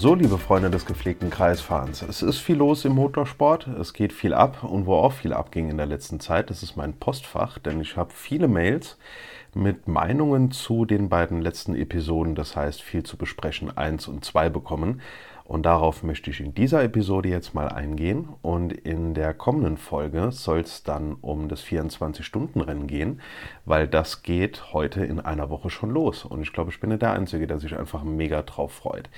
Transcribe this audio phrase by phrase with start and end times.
[0.00, 4.32] So, liebe Freunde des gepflegten Kreisfahrens, es ist viel los im Motorsport, es geht viel
[4.32, 7.82] ab und wo auch viel abging in der letzten Zeit, das ist mein Postfach, denn
[7.82, 8.96] ich habe viele Mails
[9.52, 14.48] mit Meinungen zu den beiden letzten Episoden, das heißt viel zu besprechen, 1 und 2
[14.48, 15.02] bekommen.
[15.44, 18.28] Und darauf möchte ich in dieser Episode jetzt mal eingehen.
[18.40, 23.20] Und in der kommenden Folge soll es dann um das 24-Stunden-Rennen gehen,
[23.64, 26.24] weil das geht heute in einer Woche schon los.
[26.24, 29.10] Und ich glaube, ich bin nicht der Einzige, der sich einfach mega drauf freut.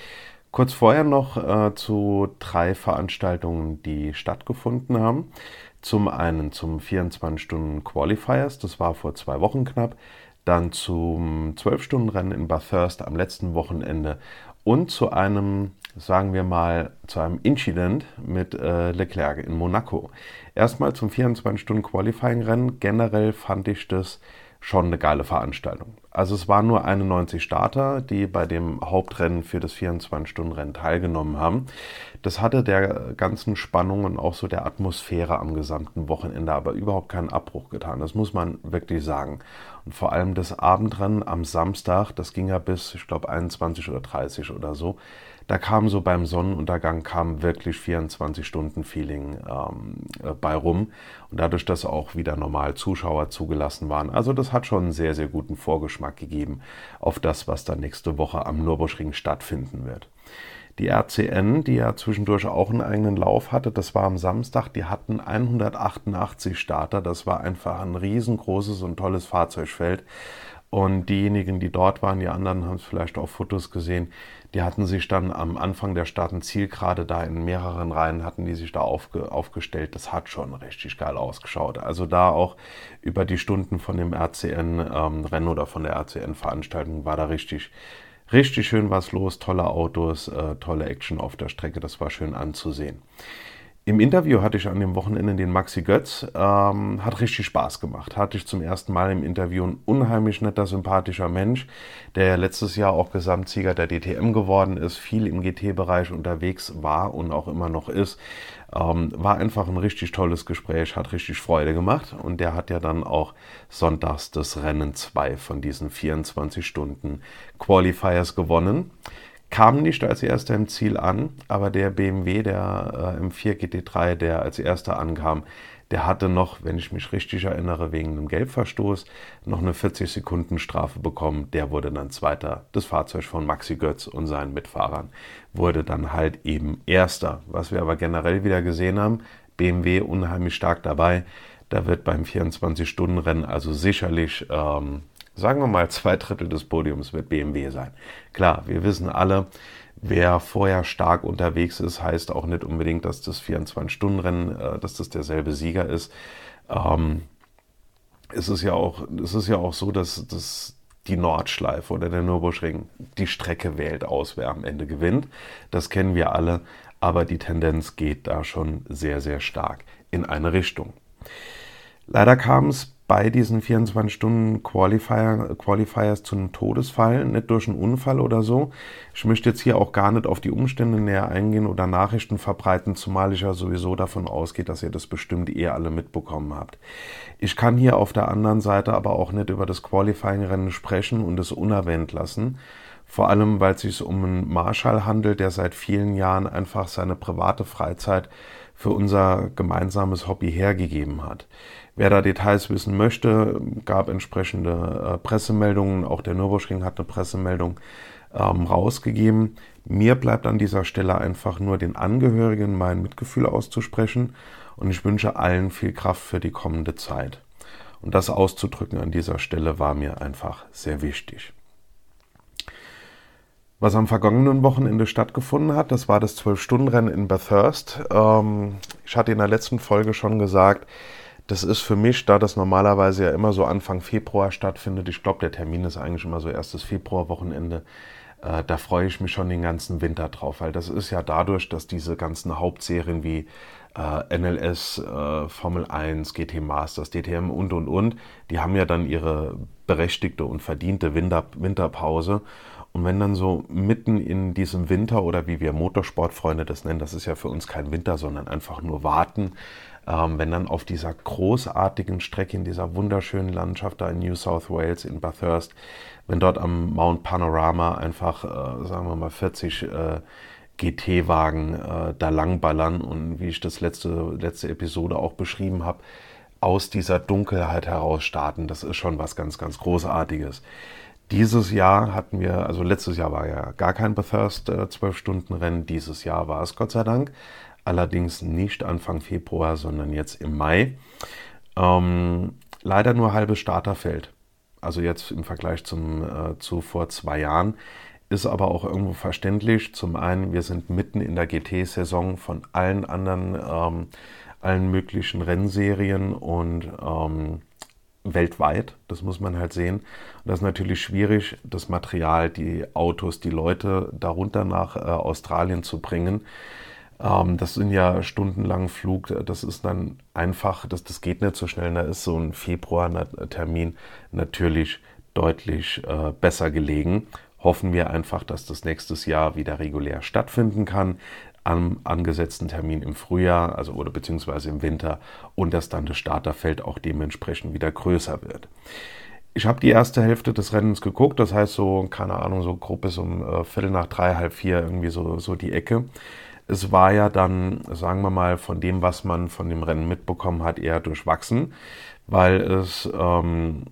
[0.53, 5.33] Kurz vorher noch äh, zu drei Veranstaltungen, die stattgefunden haben.
[5.81, 9.97] Zum einen zum 24-Stunden-Qualifiers, das war vor zwei Wochen knapp.
[10.45, 14.19] Dann zum 12-Stunden-Rennen in Bathurst am letzten Wochenende
[14.63, 20.11] und zu einem, sagen wir mal, zu einem Incident mit äh, Leclerc in Monaco.
[20.55, 22.79] Erstmal zum 24-Stunden-Qualifying-Rennen.
[22.79, 24.21] Generell fand ich das
[24.63, 25.95] schon eine geile Veranstaltung.
[26.13, 31.67] Also es waren nur 91 Starter, die bei dem Hauptrennen für das 24-Stunden-Rennen teilgenommen haben.
[32.23, 37.09] Das hatte der ganzen Spannung und auch so der Atmosphäre am gesamten Wochenende aber überhaupt
[37.09, 37.99] keinen Abbruch getan.
[37.99, 39.41] Das muss man wirklich sagen.
[39.85, 44.01] Und vor allem das Abendrennen am Samstag, das ging ja bis, ich glaube, 21 oder
[44.01, 44.97] 30 oder so
[45.47, 50.93] da kam so beim Sonnenuntergang kam wirklich 24-Stunden-Feeling ähm, äh, bei rum.
[51.31, 54.11] Und dadurch, dass auch wieder normal Zuschauer zugelassen waren.
[54.11, 56.61] Also das hat schon einen sehr, sehr guten Vorgeschmack gegeben
[57.01, 60.09] auf das, was dann nächste Woche am Nürburgring stattfinden wird.
[60.79, 64.85] Die RCN, die ja zwischendurch auch einen eigenen Lauf hatte, das war am Samstag, die
[64.85, 67.03] hatten 188 Starter.
[67.03, 70.03] Das war einfach ein riesengroßes und tolles Fahrzeugfeld.
[70.73, 74.11] Und diejenigen, die dort waren, die anderen haben es vielleicht auf Fotos gesehen,
[74.55, 78.47] die hatten sich dann am Anfang der Start- und Zielgerade da in mehreren Reihen, hatten
[78.47, 79.95] die sich da aufge, aufgestellt.
[79.95, 81.77] Das hat schon richtig geil ausgeschaut.
[81.77, 82.57] Also da auch
[83.03, 87.71] über die Stunden von dem RCN-Rennen ähm, oder von der RCN-Veranstaltung war da richtig,
[88.33, 89.39] richtig schön was los.
[89.39, 91.81] Tolle Autos, äh, tolle Action auf der Strecke.
[91.81, 93.03] Das war schön anzusehen.
[93.85, 96.25] Im Interview hatte ich an dem Wochenende den Maxi Götz.
[96.37, 98.17] Ähm, hat richtig Spaß gemacht.
[98.17, 101.67] Hatte ich zum ersten Mal im Interview ein unheimlich netter, sympathischer Mensch,
[102.15, 107.33] der letztes Jahr auch Gesamtsieger der DTM geworden ist, viel im GT-Bereich unterwegs war und
[107.33, 108.21] auch immer noch ist.
[108.73, 112.79] Ähm, war einfach ein richtig tolles Gespräch, hat richtig Freude gemacht und der hat ja
[112.79, 113.35] dann auch
[113.69, 117.21] sonntags das Rennen 2 von diesen 24 Stunden
[117.59, 118.93] Qualifiers gewonnen
[119.53, 124.41] kam nicht als erster im Ziel an, aber der BMW, der äh, M4 GT3, der
[124.41, 125.45] als erster ankam,
[125.91, 129.05] der hatte noch, wenn ich mich richtig erinnere, wegen einem Gelbverstoß
[129.45, 131.51] noch eine 40 Sekunden Strafe bekommen.
[131.53, 132.65] Der wurde dann Zweiter.
[132.73, 135.11] Das Fahrzeug von Maxi Götz und seinen Mitfahrern
[135.53, 137.43] wurde dann halt eben Erster.
[137.47, 139.19] Was wir aber generell wieder gesehen haben,
[139.59, 141.25] BMW unheimlich stark dabei.
[141.69, 145.03] Da wird beim 24-Stunden-Rennen also sicherlich ähm,
[145.35, 147.93] sagen wir mal, zwei Drittel des Podiums wird BMW sein.
[148.33, 149.47] Klar, wir wissen alle,
[149.97, 155.09] wer vorher stark unterwegs ist, heißt auch nicht unbedingt, dass das 24-Stunden-Rennen, äh, dass das
[155.09, 156.13] derselbe Sieger ist.
[156.69, 157.23] Ähm,
[158.35, 160.77] es ist ja auch, es ist ja auch so, dass, dass
[161.07, 162.89] die Nordschleife oder der Nürburgring
[163.19, 165.29] die Strecke wählt aus, wer am Ende gewinnt.
[165.71, 166.61] Das kennen wir alle,
[167.01, 170.93] aber die Tendenz geht da schon sehr, sehr stark in eine Richtung.
[172.07, 178.41] Leider kam es bei diesen 24-Stunden-Qualifier, Qualifiers zu einem Todesfall, nicht durch einen Unfall oder
[178.41, 178.71] so.
[179.13, 182.97] Ich möchte jetzt hier auch gar nicht auf die Umstände näher eingehen oder Nachrichten verbreiten,
[182.97, 186.79] zumal ich ja sowieso davon ausgehe, dass ihr das bestimmt eh alle mitbekommen habt.
[187.39, 191.39] Ich kann hier auf der anderen Seite aber auch nicht über das Qualifying-Rennen sprechen und
[191.39, 192.57] es unerwähnt lassen.
[193.05, 197.15] Vor allem, weil es sich um einen Marschall handelt, der seit vielen Jahren einfach seine
[197.15, 198.31] private Freizeit
[198.75, 201.47] für unser gemeinsames Hobby hergegeben hat.
[201.95, 206.05] Wer da Details wissen möchte, gab entsprechende äh, Pressemeldungen.
[206.05, 207.79] Auch der Nürburgring hat eine Pressemeldung
[208.33, 209.57] ähm, rausgegeben.
[209.85, 214.35] Mir bleibt an dieser Stelle einfach nur den Angehörigen mein Mitgefühl auszusprechen
[214.77, 217.41] und ich wünsche allen viel Kraft für die kommende Zeit.
[218.01, 221.53] Und das auszudrücken an dieser Stelle war mir einfach sehr wichtig.
[223.81, 228.01] Was am vergangenen Wochenende stattgefunden hat, das war das 12-Stunden-Rennen in Bathurst.
[228.11, 230.87] Ähm, ich hatte in der letzten Folge schon gesagt,
[231.47, 235.41] das ist für mich, da das normalerweise ja immer so Anfang Februar stattfindet, ich glaube,
[235.41, 237.83] der Termin ist eigentlich immer so erstes Februarwochenende,
[238.43, 241.69] äh, da freue ich mich schon den ganzen Winter drauf, weil das ist ja dadurch,
[241.69, 243.47] dass diese ganzen Hauptserien wie
[243.97, 248.17] äh, NLS, äh, Formel 1, GT Masters, DTM und und und,
[248.51, 249.57] die haben ja dann ihre
[249.87, 252.43] berechtigte und verdiente Winter, Winterpause.
[252.93, 257.15] Und wenn dann so mitten in diesem Winter oder wie wir Motorsportfreunde das nennen, das
[257.15, 259.53] ist ja für uns kein Winter, sondern einfach nur warten,
[260.07, 264.69] ähm, wenn dann auf dieser großartigen Strecke, in dieser wunderschönen Landschaft da in New South
[264.71, 265.75] Wales, in Bathurst,
[266.27, 270.21] wenn dort am Mount Panorama einfach, äh, sagen wir mal, 40 äh,
[270.79, 276.01] GT-Wagen äh, da langballern und wie ich das letzte, letzte Episode auch beschrieben habe,
[276.61, 280.63] aus dieser Dunkelheit heraus starten, das ist schon was ganz, ganz Großartiges.
[281.31, 286.25] Dieses Jahr hatten wir, also letztes Jahr war ja gar kein Bathurst äh, 12-Stunden-Rennen, dieses
[286.25, 287.33] Jahr war es Gott sei Dank
[287.85, 290.97] allerdings nicht Anfang Februar, sondern jetzt im Mai.
[291.77, 294.33] Ähm, leider nur halbes Starterfeld.
[294.81, 297.75] Also jetzt im Vergleich zum, äh, zu vor zwei Jahren.
[298.29, 299.95] Ist aber auch irgendwo verständlich.
[299.95, 304.09] Zum einen, wir sind mitten in der GT-Saison von allen anderen, ähm,
[304.61, 307.61] allen möglichen Rennserien und ähm,
[308.25, 308.95] weltweit.
[309.09, 309.97] Das muss man halt sehen.
[309.97, 310.05] Und
[310.47, 316.01] das ist natürlich schwierig, das Material, die Autos, die Leute darunter nach äh, Australien zu
[316.01, 316.43] bringen.
[317.21, 319.35] Ähm, das sind ja stundenlang Flug.
[319.47, 321.93] Das ist dann einfach, das, das geht nicht so schnell.
[321.95, 323.97] Da ist so ein Februar-Termin
[324.31, 325.01] natürlich
[325.35, 327.27] deutlich äh, besser gelegen.
[327.61, 331.19] Hoffen wir einfach, dass das nächstes Jahr wieder regulär stattfinden kann
[331.65, 335.21] am angesetzten Termin im Frühjahr, also oder beziehungsweise im Winter
[335.55, 338.69] und dass dann das Starterfeld auch dementsprechend wieder größer wird.
[339.55, 343.03] Ich habe die erste Hälfte des Rennens geguckt, das heißt so, keine Ahnung, so grob
[343.03, 346.05] bis um äh, Viertel nach drei, halb vier, irgendwie so, so die Ecke
[346.69, 350.63] es war ja dann, sagen wir mal, von dem, was man von dem Rennen mitbekommen
[350.63, 351.75] hat, eher durchwachsen,
[352.27, 353.85] weil es ähm,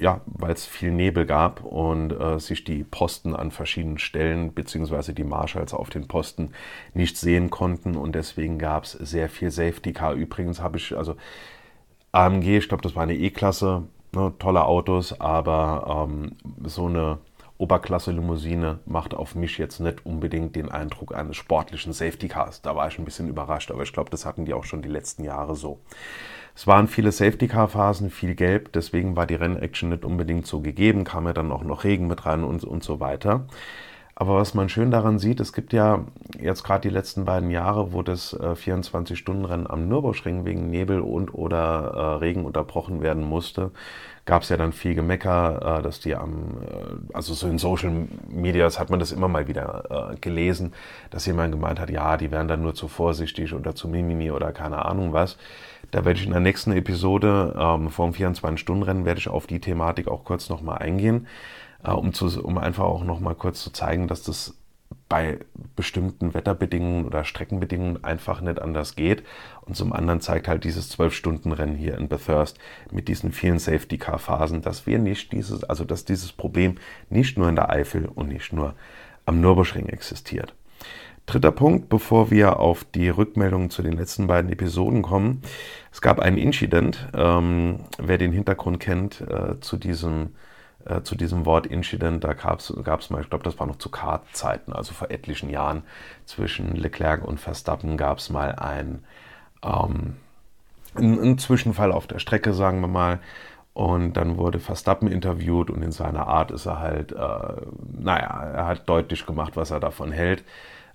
[0.00, 5.12] ja, weil es viel Nebel gab und äh, sich die Posten an verschiedenen Stellen beziehungsweise
[5.12, 6.52] die Marshals auf den Posten
[6.94, 10.14] nicht sehen konnten und deswegen gab es sehr viel Safety Car.
[10.14, 11.16] Übrigens habe ich also
[12.12, 16.32] AMG, ich glaube, das war eine E-Klasse, ne, tolle Autos, aber ähm,
[16.64, 17.18] so eine
[17.60, 22.62] Oberklasse-Limousine macht auf mich jetzt nicht unbedingt den Eindruck eines sportlichen Safety Cars.
[22.62, 24.88] Da war ich ein bisschen überrascht, aber ich glaube, das hatten die auch schon die
[24.88, 25.80] letzten Jahre so.
[26.54, 30.60] Es waren viele Safety Car Phasen, viel Gelb, deswegen war die Rennaction nicht unbedingt so
[30.60, 33.46] gegeben, kam ja dann auch noch Regen mit rein und, und so weiter.
[34.20, 36.04] Aber was man schön daran sieht, es gibt ja
[36.38, 41.32] jetzt gerade die letzten beiden Jahre, wo das äh, 24-Stunden-Rennen am Nürburgring wegen Nebel und
[41.32, 43.70] oder äh, Regen unterbrochen werden musste,
[44.24, 48.08] gab es ja dann viel Gemecker, äh, dass die am, äh, also so in Social
[48.28, 50.72] Medias hat man das immer mal wieder äh, gelesen,
[51.10, 54.52] dass jemand gemeint hat, ja, die wären dann nur zu vorsichtig oder zu Mimimi oder
[54.52, 55.36] keine Ahnung was.
[55.90, 60.08] Da werde ich in der nächsten Episode ähm, vom 24-Stunden-Rennen werde ich auf die Thematik
[60.08, 61.26] auch kurz nochmal eingehen
[61.84, 64.56] äh, um, zu, um einfach auch noch mal kurz zu zeigen, dass das
[65.08, 65.38] bei
[65.76, 69.24] bestimmten Wetterbedingungen oder Streckenbedingungen einfach nicht anders geht.
[69.62, 72.58] Und zum anderen zeigt halt dieses 12-Stunden-Rennen hier in Bathurst
[72.90, 76.76] mit diesen vielen Safety-Car-Phasen, dass wir nicht dieses, also dass dieses Problem
[77.08, 78.74] nicht nur in der Eifel und nicht nur
[79.26, 80.54] am Nürburgring existiert.
[81.26, 85.42] Dritter Punkt, bevor wir auf die Rückmeldungen zu den letzten beiden Episoden kommen.
[85.92, 90.30] Es gab einen Incident, ähm, wer den Hintergrund kennt, äh, zu diesem
[90.84, 93.90] äh, zu diesem Wort Incident, da gab es mal, ich glaube, das war noch zu
[93.90, 95.82] Kartzeiten, also vor etlichen Jahren,
[96.24, 99.04] zwischen Leclerc und Verstappen gab es mal ein,
[99.62, 100.16] ähm,
[100.94, 103.20] einen Zwischenfall auf der Strecke, sagen wir mal.
[103.72, 108.66] Und dann wurde Verstappen interviewt und in seiner Art ist er halt, äh, naja, er
[108.66, 110.44] hat deutlich gemacht, was er davon hält.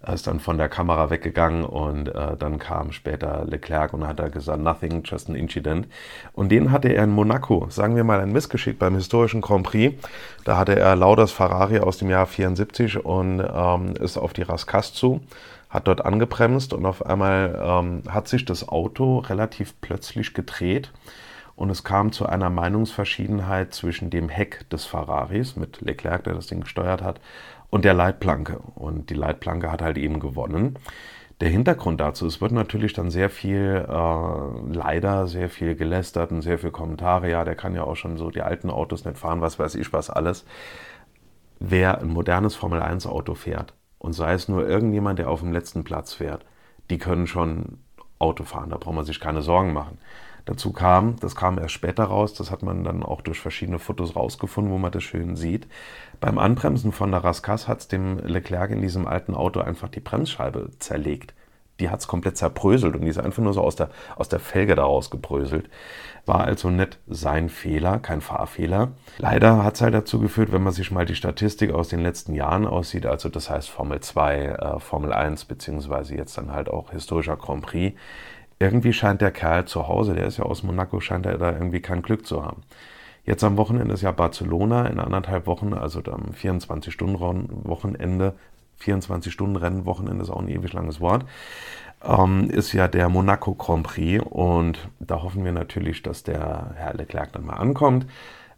[0.02, 4.20] Er ist dann von der Kamera weggegangen und äh, dann kam später Leclerc und hat
[4.20, 5.88] er gesagt, nothing, just an incident.
[6.34, 9.96] Und den hatte er in Monaco, sagen wir mal ein Missgeschick beim historischen Grand Prix.
[10.44, 14.94] Da hatte er Lauders Ferrari aus dem Jahr 74 und ähm, ist auf die Raskas
[14.94, 15.22] zu,
[15.70, 20.92] hat dort angebremst und auf einmal ähm, hat sich das Auto relativ plötzlich gedreht
[21.56, 26.48] und es kam zu einer Meinungsverschiedenheit zwischen dem Heck des Ferraris mit Leclerc, der das
[26.48, 27.22] Ding gesteuert hat,
[27.70, 28.60] und der Leitplanke.
[28.76, 30.78] Und die Leitplanke hat halt eben gewonnen.
[31.42, 36.42] Der Hintergrund dazu, es wird natürlich dann sehr viel, äh, leider sehr viel gelästert und
[36.42, 37.30] sehr viel Kommentare.
[37.30, 39.92] Ja, der kann ja auch schon so die alten Autos nicht fahren, was weiß ich
[39.92, 40.46] was alles.
[41.60, 46.14] Wer ein modernes Formel-1-Auto fährt und sei es nur irgendjemand, der auf dem letzten Platz
[46.14, 46.46] fährt,
[46.90, 47.80] die können schon
[48.20, 49.98] Auto fahren, da braucht man sich keine Sorgen machen
[50.46, 51.16] dazu kam.
[51.20, 54.78] Das kam erst später raus, das hat man dann auch durch verschiedene Fotos rausgefunden, wo
[54.78, 55.68] man das schön sieht.
[56.20, 60.00] Beim Anbremsen von der Raskas hat es dem Leclerc in diesem alten Auto einfach die
[60.00, 61.34] Bremsscheibe zerlegt.
[61.82, 64.40] die hat es komplett zerbröselt und die ist einfach nur so aus der, aus der
[64.40, 65.70] Felge daraus gebröselt.
[66.26, 68.94] War also nicht sein Fehler, kein Fahrfehler.
[69.18, 72.34] Leider hat es halt dazu geführt, wenn man sich mal die Statistik aus den letzten
[72.34, 76.92] Jahren aussieht, also das heißt Formel 2, äh, Formel 1, beziehungsweise jetzt dann halt auch
[76.92, 78.00] historischer Grand Prix,
[78.60, 81.82] irgendwie scheint der Kerl zu Hause, der ist ja aus Monaco, scheint er da irgendwie
[81.82, 82.64] kein Glück zu haben.
[83.26, 88.34] Jetzt am Wochenende ist ja Barcelona in anderthalb Wochen, also am 24-Stunden-Wochenende,
[88.82, 91.26] 24-Stunden-Rennen-Wochenende ist auch ein ewig langes Wort,
[92.04, 96.94] ähm, ist ja der Monaco Grand Prix und da hoffen wir natürlich, dass der Herr
[96.94, 98.06] Leclerc dann mal ankommt,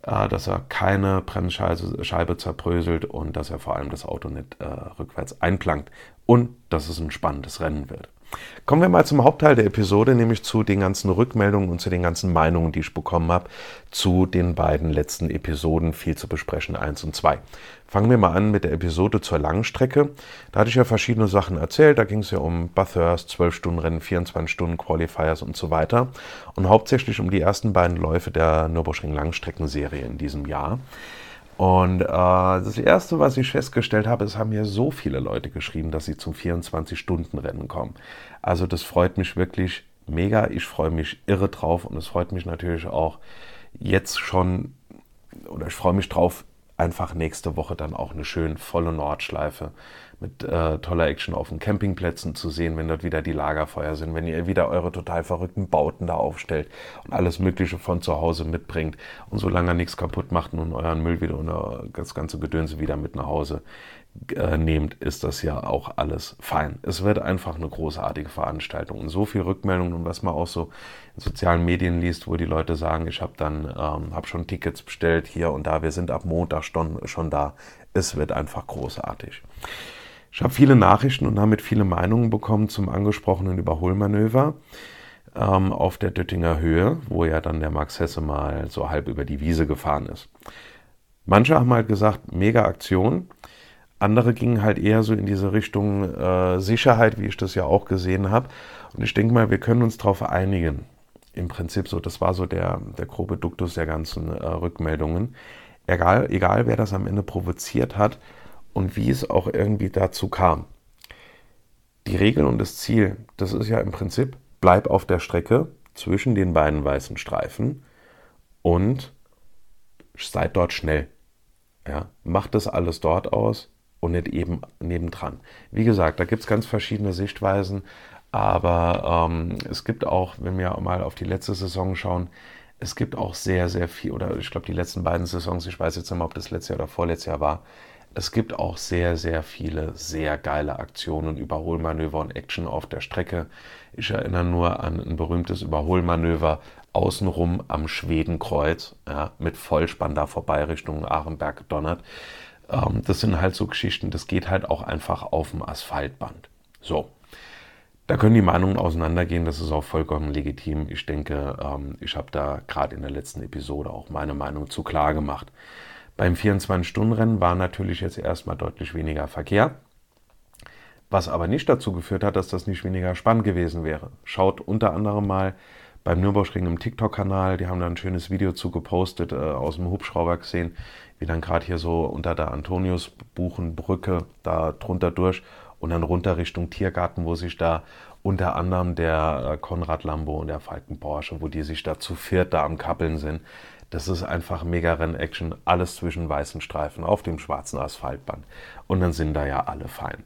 [0.04, 4.66] äh, dass er keine Bremsscheibe zerbröselt und dass er vor allem das Auto nicht äh,
[5.00, 5.92] rückwärts einplankt
[6.25, 8.10] und dass es ein spannendes Rennen wird.
[8.66, 12.04] Kommen wir mal zum Hauptteil der Episode, nämlich zu den ganzen Rückmeldungen und zu den
[12.04, 13.50] ganzen Meinungen, die ich bekommen habe,
[13.92, 17.40] zu den beiden letzten Episoden, viel zu besprechen, eins und zwei.
[17.88, 20.10] Fangen wir mal an mit der Episode zur Langstrecke.
[20.52, 21.98] Da hatte ich ja verschiedene Sachen erzählt.
[21.98, 26.10] Da ging es ja um Bathurst, 12-Stunden-Rennen, 24-Stunden-Qualifiers und so weiter.
[26.56, 30.80] Und hauptsächlich um die ersten beiden Läufe der Nürburgring Langstreckenserie in diesem Jahr.
[31.58, 35.90] Und äh, das Erste, was ich festgestellt habe, es haben ja so viele Leute geschrieben,
[35.90, 37.96] dass sie zum 24-Stunden-Rennen kommen.
[38.44, 40.48] Also das freut mich wirklich mega.
[40.48, 43.18] Ich freue mich irre drauf und es freut mich natürlich auch
[43.80, 44.76] jetzt schon,
[45.48, 46.46] oder ich freue mich drauf,
[46.78, 49.72] einfach nächste Woche dann auch eine schön volle Nordschleife
[50.20, 54.16] mit äh, toller Action auf den Campingplätzen zu sehen, wenn dort wieder die Lagerfeuer sind,
[54.16, 56.70] wenn ihr wieder eure total verrückten Bauten da aufstellt
[57.06, 58.98] und alles Mögliche von zu Hause mitbringt
[59.30, 61.52] und solange ihr nichts kaputt macht und euren Müll wieder und
[61.94, 63.62] das ganze Gedönse wieder mit nach Hause
[64.36, 66.80] äh, nehmt, ist das ja auch alles fein.
[66.82, 70.72] Es wird einfach eine großartige Veranstaltung und so viel Rückmeldungen und was man auch so
[71.16, 74.82] in sozialen Medien liest, wo die Leute sagen, ich habe dann ähm, hab schon Tickets
[74.82, 77.54] bestellt hier und da, wir sind ab Montag schon, schon da.
[77.94, 79.44] Es wird einfach großartig.
[80.32, 84.56] Ich habe viele Nachrichten und damit viele Meinungen bekommen zum angesprochenen Überholmanöver
[85.36, 89.26] ähm, auf der Döttinger Höhe, wo ja dann der Max Hesse mal so halb über
[89.26, 90.30] die Wiese gefahren ist.
[91.26, 93.28] Manche haben halt gesagt, mega Aktion.
[94.00, 97.86] Andere gingen halt eher so in diese Richtung äh, Sicherheit, wie ich das ja auch
[97.86, 98.50] gesehen habe.
[98.96, 100.86] Und ich denke mal, wir können uns darauf einigen.
[101.34, 105.36] Im Prinzip so, das war so der, der grobe Duktus der ganzen äh, Rückmeldungen.
[105.86, 108.20] Egal, egal, wer das am Ende provoziert hat,
[108.78, 110.66] und wie es auch irgendwie dazu kam.
[112.06, 116.36] Die Regel und das Ziel, das ist ja im Prinzip, bleib auf der Strecke zwischen
[116.36, 117.84] den beiden weißen Streifen
[118.62, 119.14] und
[120.16, 121.08] seid dort schnell.
[121.88, 125.40] Ja, macht das alles dort aus und nicht eben nebendran.
[125.72, 127.82] Wie gesagt, da gibt es ganz verschiedene Sichtweisen,
[128.32, 132.30] aber ähm, es gibt auch, wenn wir mal auf die letzte Saison schauen,
[132.78, 135.96] es gibt auch sehr, sehr viel, oder ich glaube die letzten beiden Saisons, ich weiß
[135.96, 137.64] jetzt nicht mehr, ob das letztes Jahr oder vorletztes Jahr war,
[138.14, 143.48] es gibt auch sehr, sehr viele sehr geile Aktionen, Überholmanöver und Action auf der Strecke.
[143.94, 146.60] Ich erinnere nur an ein berühmtes Überholmanöver
[146.94, 152.04] außenrum am Schwedenkreuz, ja, mit Vollspann da vorbei Richtung Arenberg donnert.
[152.70, 156.50] Ähm, das sind halt so Geschichten, das geht halt auch einfach auf dem Asphaltband.
[156.82, 157.10] So.
[158.08, 160.88] Da können die Meinungen auseinandergehen, das ist auch vollkommen legitim.
[160.90, 164.82] Ich denke, ähm, ich habe da gerade in der letzten Episode auch meine Meinung zu
[164.82, 165.52] klar gemacht.
[166.18, 169.76] Beim 24-Stunden-Rennen war natürlich jetzt erstmal deutlich weniger Verkehr,
[171.12, 174.10] was aber nicht dazu geführt hat, dass das nicht weniger spannend gewesen wäre.
[174.24, 175.54] Schaut unter anderem mal
[176.04, 179.92] beim Nürburgring im TikTok-Kanal, die haben da ein schönes Video zu gepostet, äh, aus dem
[179.92, 180.76] Hubschrauber gesehen,
[181.20, 185.44] wie dann gerade hier so unter der Antonius-Buchenbrücke da drunter durch
[185.80, 187.84] und dann runter Richtung Tiergarten, wo sich da
[188.24, 192.16] unter anderem der äh, Konrad Lambo und der Falken Porsche, wo die sich da zu
[192.16, 193.42] viert da am Kappeln sind.
[193.89, 198.46] Das ist einfach mega Renn-Action, alles zwischen weißen Streifen auf dem schwarzen Asphaltband.
[198.88, 200.24] Und dann sind da ja alle fein.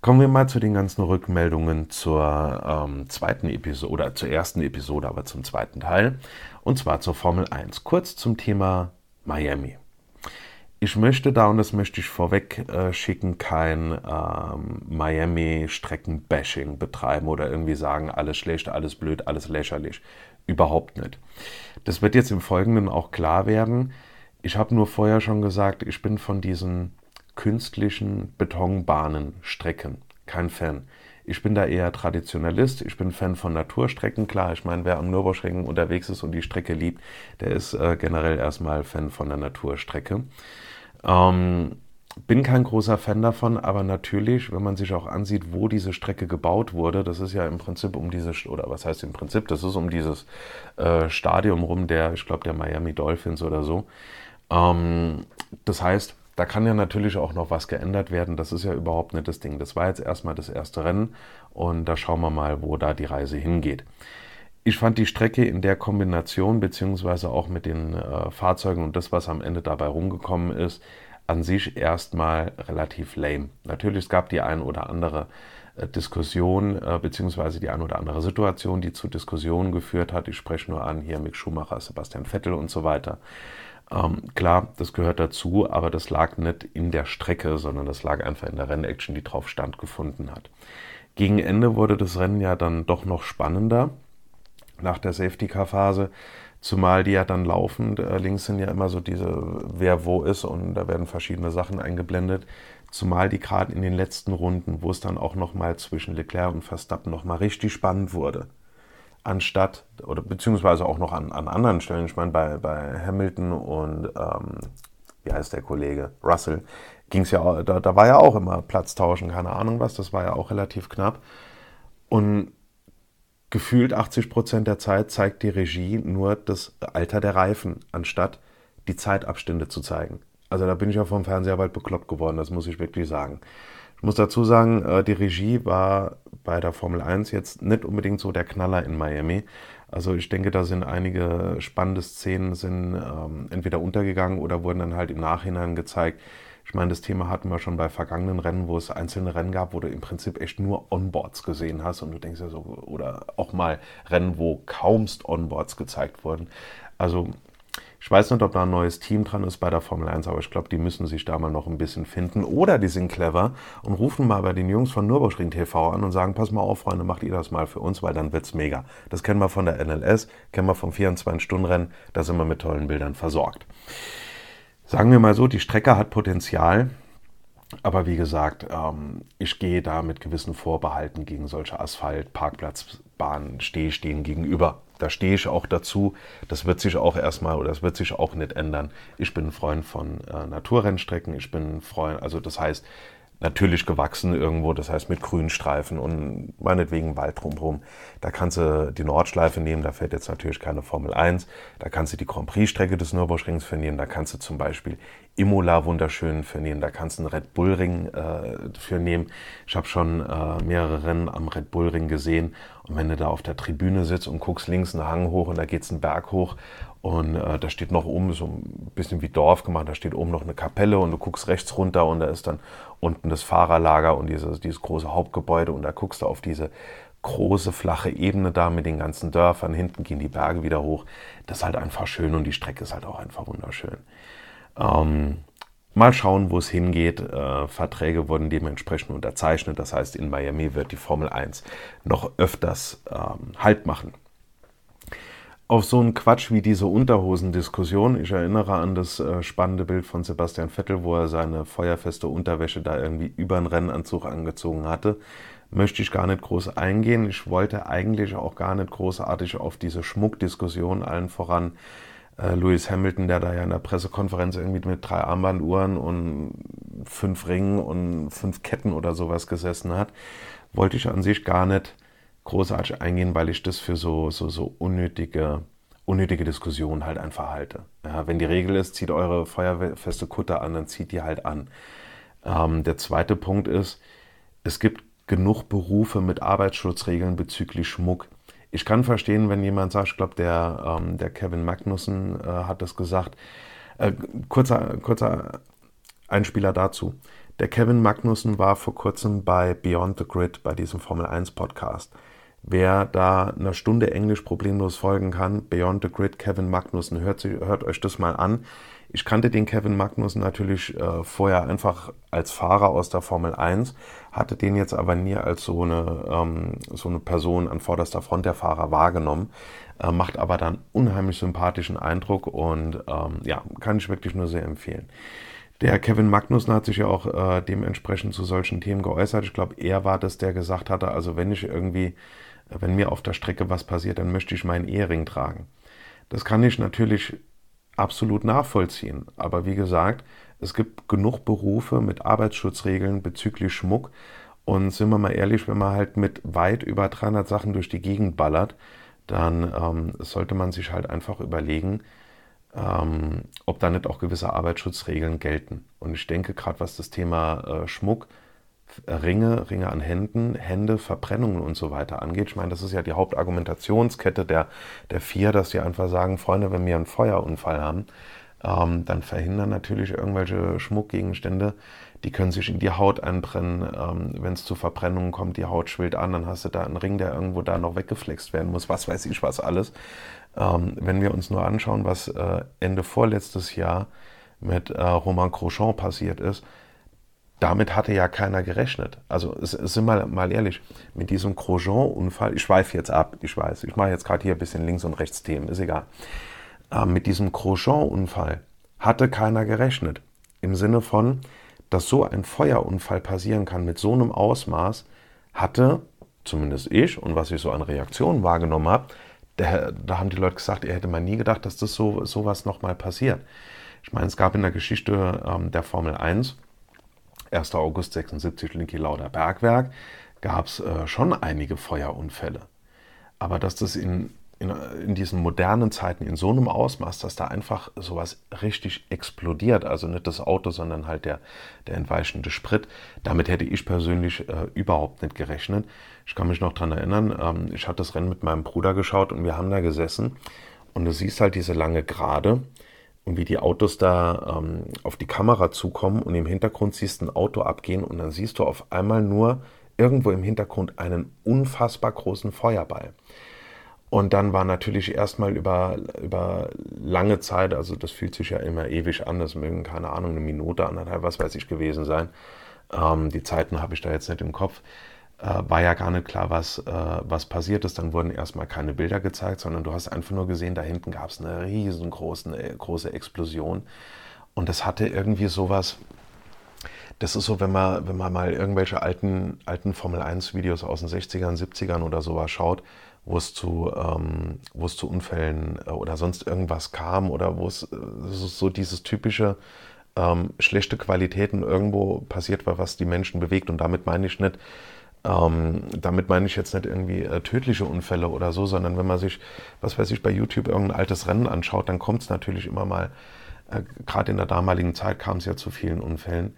[0.00, 5.08] Kommen wir mal zu den ganzen Rückmeldungen zur ähm, zweiten Episode oder zur ersten Episode,
[5.08, 6.18] aber zum zweiten Teil.
[6.62, 7.84] Und zwar zur Formel 1.
[7.84, 8.90] Kurz zum Thema
[9.24, 9.78] Miami.
[10.80, 17.50] Ich möchte da, und das möchte ich vorweg äh, schicken, kein ähm, Miami-Strecken-Bashing betreiben oder
[17.50, 20.02] irgendwie sagen, alles schlecht, alles blöd, alles lächerlich.
[20.46, 21.18] Überhaupt nicht.
[21.84, 23.92] Das wird jetzt im Folgenden auch klar werden.
[24.42, 26.92] Ich habe nur vorher schon gesagt, ich bin von diesen
[27.34, 30.86] künstlichen Betonbahnenstrecken kein Fan.
[31.24, 32.82] Ich bin da eher Traditionalist.
[32.82, 34.26] Ich bin Fan von Naturstrecken.
[34.26, 37.00] Klar, ich meine, wer am Nürburgring unterwegs ist und die Strecke liebt,
[37.40, 40.24] der ist äh, generell erstmal Fan von der Naturstrecke.
[41.02, 41.76] Ähm,
[42.26, 46.26] bin kein großer Fan davon, aber natürlich, wenn man sich auch ansieht, wo diese Strecke
[46.26, 49.64] gebaut wurde, das ist ja im Prinzip um dieses, oder was heißt im Prinzip, das
[49.64, 50.26] ist um dieses
[50.76, 53.84] äh, Stadion rum, der, ich glaube, der Miami Dolphins oder so.
[54.48, 55.26] Ähm,
[55.64, 58.36] das heißt, da kann ja natürlich auch noch was geändert werden.
[58.36, 59.58] Das ist ja überhaupt nicht das Ding.
[59.58, 61.14] Das war jetzt erstmal das erste Rennen
[61.52, 63.84] und da schauen wir mal, wo da die Reise hingeht.
[64.64, 69.12] Ich fand die Strecke in der Kombination, beziehungsweise auch mit den äh, Fahrzeugen und das,
[69.12, 70.82] was am Ende dabei rumgekommen ist,
[71.26, 73.48] an sich erstmal relativ lame.
[73.64, 75.26] Natürlich, es gab die ein oder andere
[75.76, 80.28] äh, Diskussion, äh, beziehungsweise die ein oder andere Situation, die zu Diskussionen geführt hat.
[80.28, 83.18] Ich spreche nur an hier Mick Schumacher, Sebastian Vettel und so weiter.
[83.90, 88.24] Ähm, klar, das gehört dazu, aber das lag nicht in der Strecke, sondern das lag
[88.24, 90.50] einfach in der Rennaction, die drauf standgefunden hat.
[91.16, 93.90] Gegen Ende wurde das Rennen ja dann doch noch spannender
[94.80, 96.10] nach der Safety-Car-Phase,
[96.64, 100.44] zumal die ja dann laufend, äh, links sind ja immer so diese, wer wo ist
[100.44, 102.46] und da werden verschiedene Sachen eingeblendet,
[102.90, 106.62] zumal die gerade in den letzten Runden, wo es dann auch nochmal zwischen Leclerc und
[106.62, 108.46] Verstappen nochmal richtig spannend wurde,
[109.24, 114.06] anstatt, oder beziehungsweise auch noch an, an anderen Stellen, ich meine, bei, bei Hamilton und,
[114.16, 114.58] ähm,
[115.22, 116.62] wie heißt der Kollege, Russell,
[117.10, 120.24] ging es ja, da, da war ja auch immer Platztauschen, keine Ahnung was, das war
[120.24, 121.20] ja auch relativ knapp.
[122.08, 122.52] Und
[123.54, 128.40] gefühlt 80 Prozent der Zeit zeigt die Regie nur das Alter der Reifen, anstatt
[128.88, 130.18] die Zeitabstände zu zeigen.
[130.50, 133.40] Also da bin ich ja vom Fernseher bald bekloppt geworden, das muss ich wirklich sagen.
[133.96, 138.18] Ich muss dazu sagen, äh, die Regie war bei der Formel 1 jetzt nicht unbedingt
[138.18, 139.44] so der Knaller in Miami.
[139.88, 144.94] Also ich denke, da sind einige spannende Szenen sind ähm, entweder untergegangen oder wurden dann
[144.94, 146.20] halt im Nachhinein gezeigt.
[146.66, 149.74] Ich meine, das Thema hatten wir schon bei vergangenen Rennen, wo es einzelne Rennen gab,
[149.74, 153.26] wo du im Prinzip echt nur Onboards gesehen hast und du denkst ja so, oder
[153.36, 153.78] auch mal
[154.08, 156.48] Rennen, wo kaumst Onboards gezeigt wurden.
[156.98, 157.28] Also
[158.00, 160.38] ich weiß nicht, ob da ein neues Team dran ist bei der Formel 1, aber
[160.38, 162.44] ich glaube, die müssen sich da mal noch ein bisschen finden.
[162.44, 166.12] Oder die sind clever und rufen mal bei den Jungs von Nürburgring TV an und
[166.12, 168.84] sagen, pass mal auf, Freunde, macht ihr das mal für uns, weil dann wird's mega.
[169.08, 172.88] Das kennen wir von der NLS, kennen wir vom 24-Stunden-Rennen, da sind wir mit tollen
[172.88, 173.66] Bildern versorgt.
[174.86, 176.90] Sagen wir mal so, die Strecke hat Potenzial,
[177.82, 184.22] aber wie gesagt, ähm, ich gehe da mit gewissen Vorbehalten gegen solche Asphalt, Parkplatzbahnen, Stehstehen
[184.22, 186.14] gegenüber da stehe ich auch dazu.
[186.48, 188.90] Das wird sich auch erstmal oder das wird sich auch nicht ändern.
[189.18, 191.34] Ich bin ein Freund von äh, Naturrennstrecken.
[191.34, 192.84] Ich bin ein Freund, also das heißt,
[193.44, 197.82] natürlich gewachsen irgendwo, das heißt mit Grünstreifen und meinetwegen Wald drumherum.
[198.22, 201.46] Da kannst du die Nordschleife nehmen, da fährt jetzt natürlich keine Formel 1.
[201.78, 204.98] Da kannst du die Grand Prix-Strecke des Nürburgrings vernehmen, da kannst du zum Beispiel
[205.36, 209.26] Imola wunderschön für nehmen, da kannst du einen Red Bull Ring äh, für nehmen.
[209.66, 212.54] Ich habe schon äh, mehrere Rennen am Red Bull Ring gesehen
[212.88, 215.58] und wenn du da auf der Tribüne sitzt und guckst links einen Hang hoch und
[215.58, 216.56] da geht's einen Berg hoch
[217.04, 220.30] und äh, da steht noch oben so ein bisschen wie Dorf gemacht, da steht oben
[220.30, 222.60] noch eine Kapelle und du guckst rechts runter und da ist dann
[222.98, 226.70] unten das Fahrerlager und dieses, dieses große Hauptgebäude und da guckst du auf diese
[227.20, 231.04] große flache Ebene da mit den ganzen Dörfern, hinten gehen die Berge wieder hoch.
[231.44, 233.98] Das ist halt einfach schön und die Strecke ist halt auch einfach wunderschön.
[234.78, 235.40] Ähm,
[235.92, 237.20] mal schauen, wo es hingeht.
[237.20, 239.78] Äh, Verträge wurden dementsprechend unterzeichnet.
[239.78, 241.64] Das heißt, in Miami wird die Formel 1
[242.02, 244.14] noch öfters ähm, Halt machen.
[245.66, 250.22] Auf so einen Quatsch wie diese Unterhosendiskussion, ich erinnere an das äh, spannende Bild von
[250.22, 255.16] Sebastian Vettel, wo er seine feuerfeste Unterwäsche da irgendwie über einen Rennanzug angezogen hatte,
[255.70, 257.26] möchte ich gar nicht groß eingehen.
[257.26, 261.72] Ich wollte eigentlich auch gar nicht großartig auf diese Schmuckdiskussion allen voran.
[262.36, 266.52] Äh, Lewis Hamilton, der da ja in der Pressekonferenz irgendwie mit drei Armbanduhren und
[267.06, 270.12] fünf Ringen und fünf Ketten oder sowas gesessen hat,
[270.74, 271.94] wollte ich an sich gar nicht
[272.44, 275.62] großartig eingehen, weil ich das für so, so, so unnötige,
[276.04, 277.84] unnötige Diskussionen halt einfach halte.
[278.04, 281.68] Ja, wenn die Regel ist, zieht eure feuerfeste Kutter an, dann zieht die halt an.
[282.44, 284.00] Ähm, der zweite Punkt ist,
[284.62, 288.28] es gibt genug Berufe mit Arbeitsschutzregeln bezüglich Schmuck,
[288.74, 292.82] ich kann verstehen, wenn jemand sagt, ich glaube, der, ähm, der Kevin Magnussen äh, hat
[292.82, 293.36] das gesagt.
[293.98, 294.14] Äh,
[294.48, 295.60] kurzer, kurzer
[296.26, 297.14] Einspieler dazu.
[297.60, 302.12] Der Kevin Magnussen war vor kurzem bei Beyond the Grid, bei diesem Formel 1 Podcast.
[302.66, 307.84] Wer da eine Stunde Englisch problemlos folgen kann, Beyond the Grid, Kevin Magnussen, hört, hört
[307.84, 308.64] euch das mal an.
[309.10, 313.94] Ich kannte den Kevin Magnussen natürlich äh, vorher einfach als Fahrer aus der Formel 1,
[314.32, 318.46] hatte den jetzt aber nie als so eine, ähm, so eine Person an vorderster Front
[318.46, 319.50] der Fahrer wahrgenommen,
[320.00, 324.64] äh, macht aber dann unheimlich sympathischen Eindruck und ähm, ja, kann ich wirklich nur sehr
[324.64, 325.08] empfehlen.
[325.80, 329.44] Der Kevin Magnussen hat sich ja auch äh, dementsprechend zu solchen Themen geäußert.
[329.44, 332.14] Ich glaube, er war das, der gesagt hatte, also wenn ich irgendwie,
[332.68, 335.66] wenn mir auf der Strecke was passiert, dann möchte ich meinen Ehering tragen.
[336.28, 337.36] Das kann ich natürlich
[337.96, 339.26] absolut nachvollziehen.
[339.36, 340.24] Aber wie gesagt,
[340.60, 344.10] es gibt genug Berufe mit Arbeitsschutzregeln bezüglich Schmuck.
[344.64, 348.00] Und sind wir mal ehrlich, wenn man halt mit weit über 300 Sachen durch die
[348.00, 348.76] Gegend ballert,
[349.26, 352.00] dann ähm, sollte man sich halt einfach überlegen,
[352.74, 355.84] ähm, ob da nicht auch gewisse Arbeitsschutzregeln gelten.
[355.98, 358.26] Und ich denke, gerade was das Thema äh, Schmuck,
[359.08, 362.48] Ringe, Ringe an Händen, Hände, Verbrennungen und so weiter angeht.
[362.48, 364.68] Ich meine, das ist ja die Hauptargumentationskette der,
[365.10, 368.06] der vier, dass die einfach sagen, Freunde, wenn wir einen Feuerunfall haben,
[368.62, 371.74] ähm, dann verhindern natürlich irgendwelche Schmuckgegenstände,
[372.24, 373.82] die können sich in die Haut einbrennen.
[373.82, 376.96] Ähm, wenn es zu Verbrennungen kommt, die Haut schwillt an, dann hast du da einen
[376.96, 379.92] Ring, der irgendwo da noch weggeflext werden muss, was weiß ich was alles.
[380.56, 384.06] Ähm, wenn wir uns nur anschauen, was äh, Ende vorletztes Jahr
[384.60, 386.64] mit äh, Roman Crochon passiert ist,
[387.60, 389.18] damit hatte ja keiner gerechnet.
[389.28, 390.80] Also sind mal, mal ehrlich,
[391.14, 394.58] mit diesem Crochon-Unfall, ich schweife jetzt ab, ich weiß, ich mache jetzt gerade hier ein
[394.58, 396.04] bisschen links und rechts Themen, ist egal.
[396.90, 398.60] Äh, mit diesem Crochon-Unfall
[398.98, 400.20] hatte keiner gerechnet.
[400.60, 401.40] Im Sinne von,
[401.90, 405.04] dass so ein Feuerunfall passieren kann mit so einem Ausmaß,
[405.52, 406.02] hatte
[406.44, 409.06] zumindest ich und was ich so an Reaktionen wahrgenommen habe,
[409.56, 412.64] da, da haben die Leute gesagt, er hätte mal nie gedacht, dass das so sowas
[412.64, 413.40] nochmal passiert.
[414.02, 416.56] Ich meine, es gab in der Geschichte ähm, der Formel 1,
[417.54, 417.74] 1.
[417.74, 419.92] August 76 Linky Lauder Bergwerk,
[420.40, 422.60] gab es äh, schon einige Feuerunfälle.
[423.38, 424.70] Aber dass das in in,
[425.06, 429.84] in diesen modernen Zeiten in so einem Ausmaß, dass da einfach sowas richtig explodiert.
[429.84, 431.40] Also nicht das Auto, sondern halt der,
[431.86, 432.88] der entweichende Sprit.
[433.22, 435.86] Damit hätte ich persönlich äh, überhaupt nicht gerechnet.
[436.26, 439.32] Ich kann mich noch daran erinnern, ähm, ich hatte das Rennen mit meinem Bruder geschaut
[439.32, 440.36] und wir haben da gesessen
[440.94, 442.62] und du siehst halt diese lange Gerade
[443.24, 447.26] und wie die Autos da ähm, auf die Kamera zukommen und im Hintergrund siehst du
[447.26, 449.62] ein Auto abgehen und dann siehst du auf einmal nur
[449.96, 453.14] irgendwo im Hintergrund einen unfassbar großen Feuerball.
[454.10, 456.70] Und dann war natürlich erstmal über, über
[457.02, 460.40] lange Zeit, also das fühlt sich ja immer ewig an, das mögen, keine Ahnung, eine
[460.40, 462.28] Minute, anderthalb, was weiß ich gewesen sein.
[462.92, 464.82] Ähm, die Zeiten habe ich da jetzt nicht im Kopf.
[465.38, 467.98] Äh, war ja gar nicht klar, was, äh, was passiert ist.
[467.98, 471.30] Dann wurden erstmal keine Bilder gezeigt, sondern du hast einfach nur gesehen, da hinten gab
[471.30, 473.82] es eine riesengroße eine große Explosion.
[474.54, 475.96] Und das hatte irgendwie sowas,
[477.18, 481.56] das ist so, wenn man, wenn man mal irgendwelche alten, alten Formel-1-Videos aus den 60ern,
[481.56, 482.82] 70ern oder sowas schaut,
[483.24, 487.66] wo es zu, ähm, wo es zu Unfällen äh, oder sonst irgendwas kam oder wo
[487.66, 487.96] es äh,
[488.30, 489.56] so dieses typische
[490.16, 493.70] ähm, schlechte Qualitäten irgendwo passiert war, was die Menschen bewegt.
[493.70, 494.58] Und damit meine ich nicht,
[495.24, 499.18] ähm, damit meine ich jetzt nicht irgendwie äh, tödliche Unfälle oder so, sondern wenn man
[499.18, 499.40] sich,
[499.80, 503.10] was weiß ich, bei YouTube irgendein altes Rennen anschaut, dann kommt es natürlich immer mal,
[503.70, 506.56] äh, gerade in der damaligen Zeit kam es ja zu vielen Unfällen,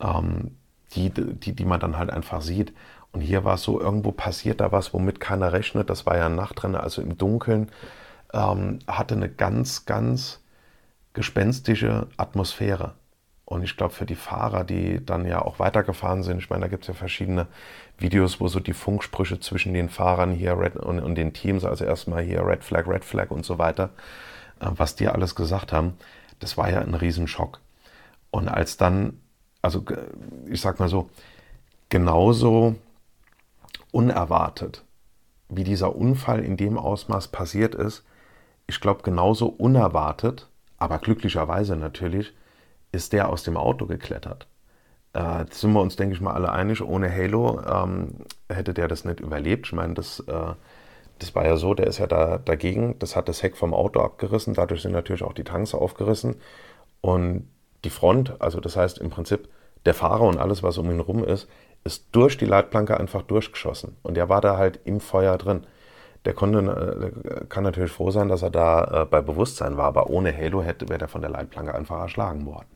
[0.00, 0.56] ähm,
[0.94, 2.72] die, die, die man dann halt einfach sieht.
[3.12, 5.90] Und hier war es so, irgendwo passiert da was, womit keiner rechnet.
[5.90, 7.70] Das war ja ein Nachtrennen, also im Dunkeln.
[8.32, 10.42] Ähm, hatte eine ganz, ganz
[11.14, 12.94] gespenstische Atmosphäre.
[13.46, 16.68] Und ich glaube, für die Fahrer, die dann ja auch weitergefahren sind, ich meine, da
[16.68, 17.46] gibt es ja verschiedene
[17.96, 21.84] Videos, wo so die Funksprüche zwischen den Fahrern hier Red und, und, den Teams, also
[21.84, 23.90] erstmal hier Red Flag, Red Flag und so weiter,
[24.58, 25.96] äh, was die alles gesagt haben,
[26.40, 27.60] das war ja ein Riesenschock.
[28.32, 29.20] Und als dann,
[29.62, 29.84] also
[30.50, 31.08] ich sag mal so,
[31.88, 32.74] genauso
[33.92, 34.82] unerwartet,
[35.48, 38.04] wie dieser Unfall in dem Ausmaß passiert ist,
[38.66, 42.34] ich glaube genauso unerwartet, aber glücklicherweise natürlich,
[42.92, 44.46] ist der aus dem Auto geklettert.
[45.12, 49.04] Äh, sind wir uns, denke ich mal, alle einig, ohne Halo ähm, hätte der das
[49.04, 49.66] nicht überlebt.
[49.66, 50.54] Ich meine, das, äh,
[51.18, 54.00] das war ja so, der ist ja da dagegen, das hat das Heck vom Auto
[54.00, 56.36] abgerissen, dadurch sind natürlich auch die Tanks aufgerissen
[57.00, 57.48] und
[57.84, 59.48] die Front, also das heißt im Prinzip
[59.86, 61.48] der Fahrer und alles, was um ihn rum ist,
[61.84, 63.96] ist durch die Leitplanke einfach durchgeschossen.
[64.02, 65.66] Und der war da halt im Feuer drin.
[66.24, 70.10] Der konnte, äh, kann natürlich froh sein, dass er da äh, bei Bewusstsein war, aber
[70.10, 72.66] ohne Halo hätte, wäre der von der Leitplanke einfach erschlagen worden.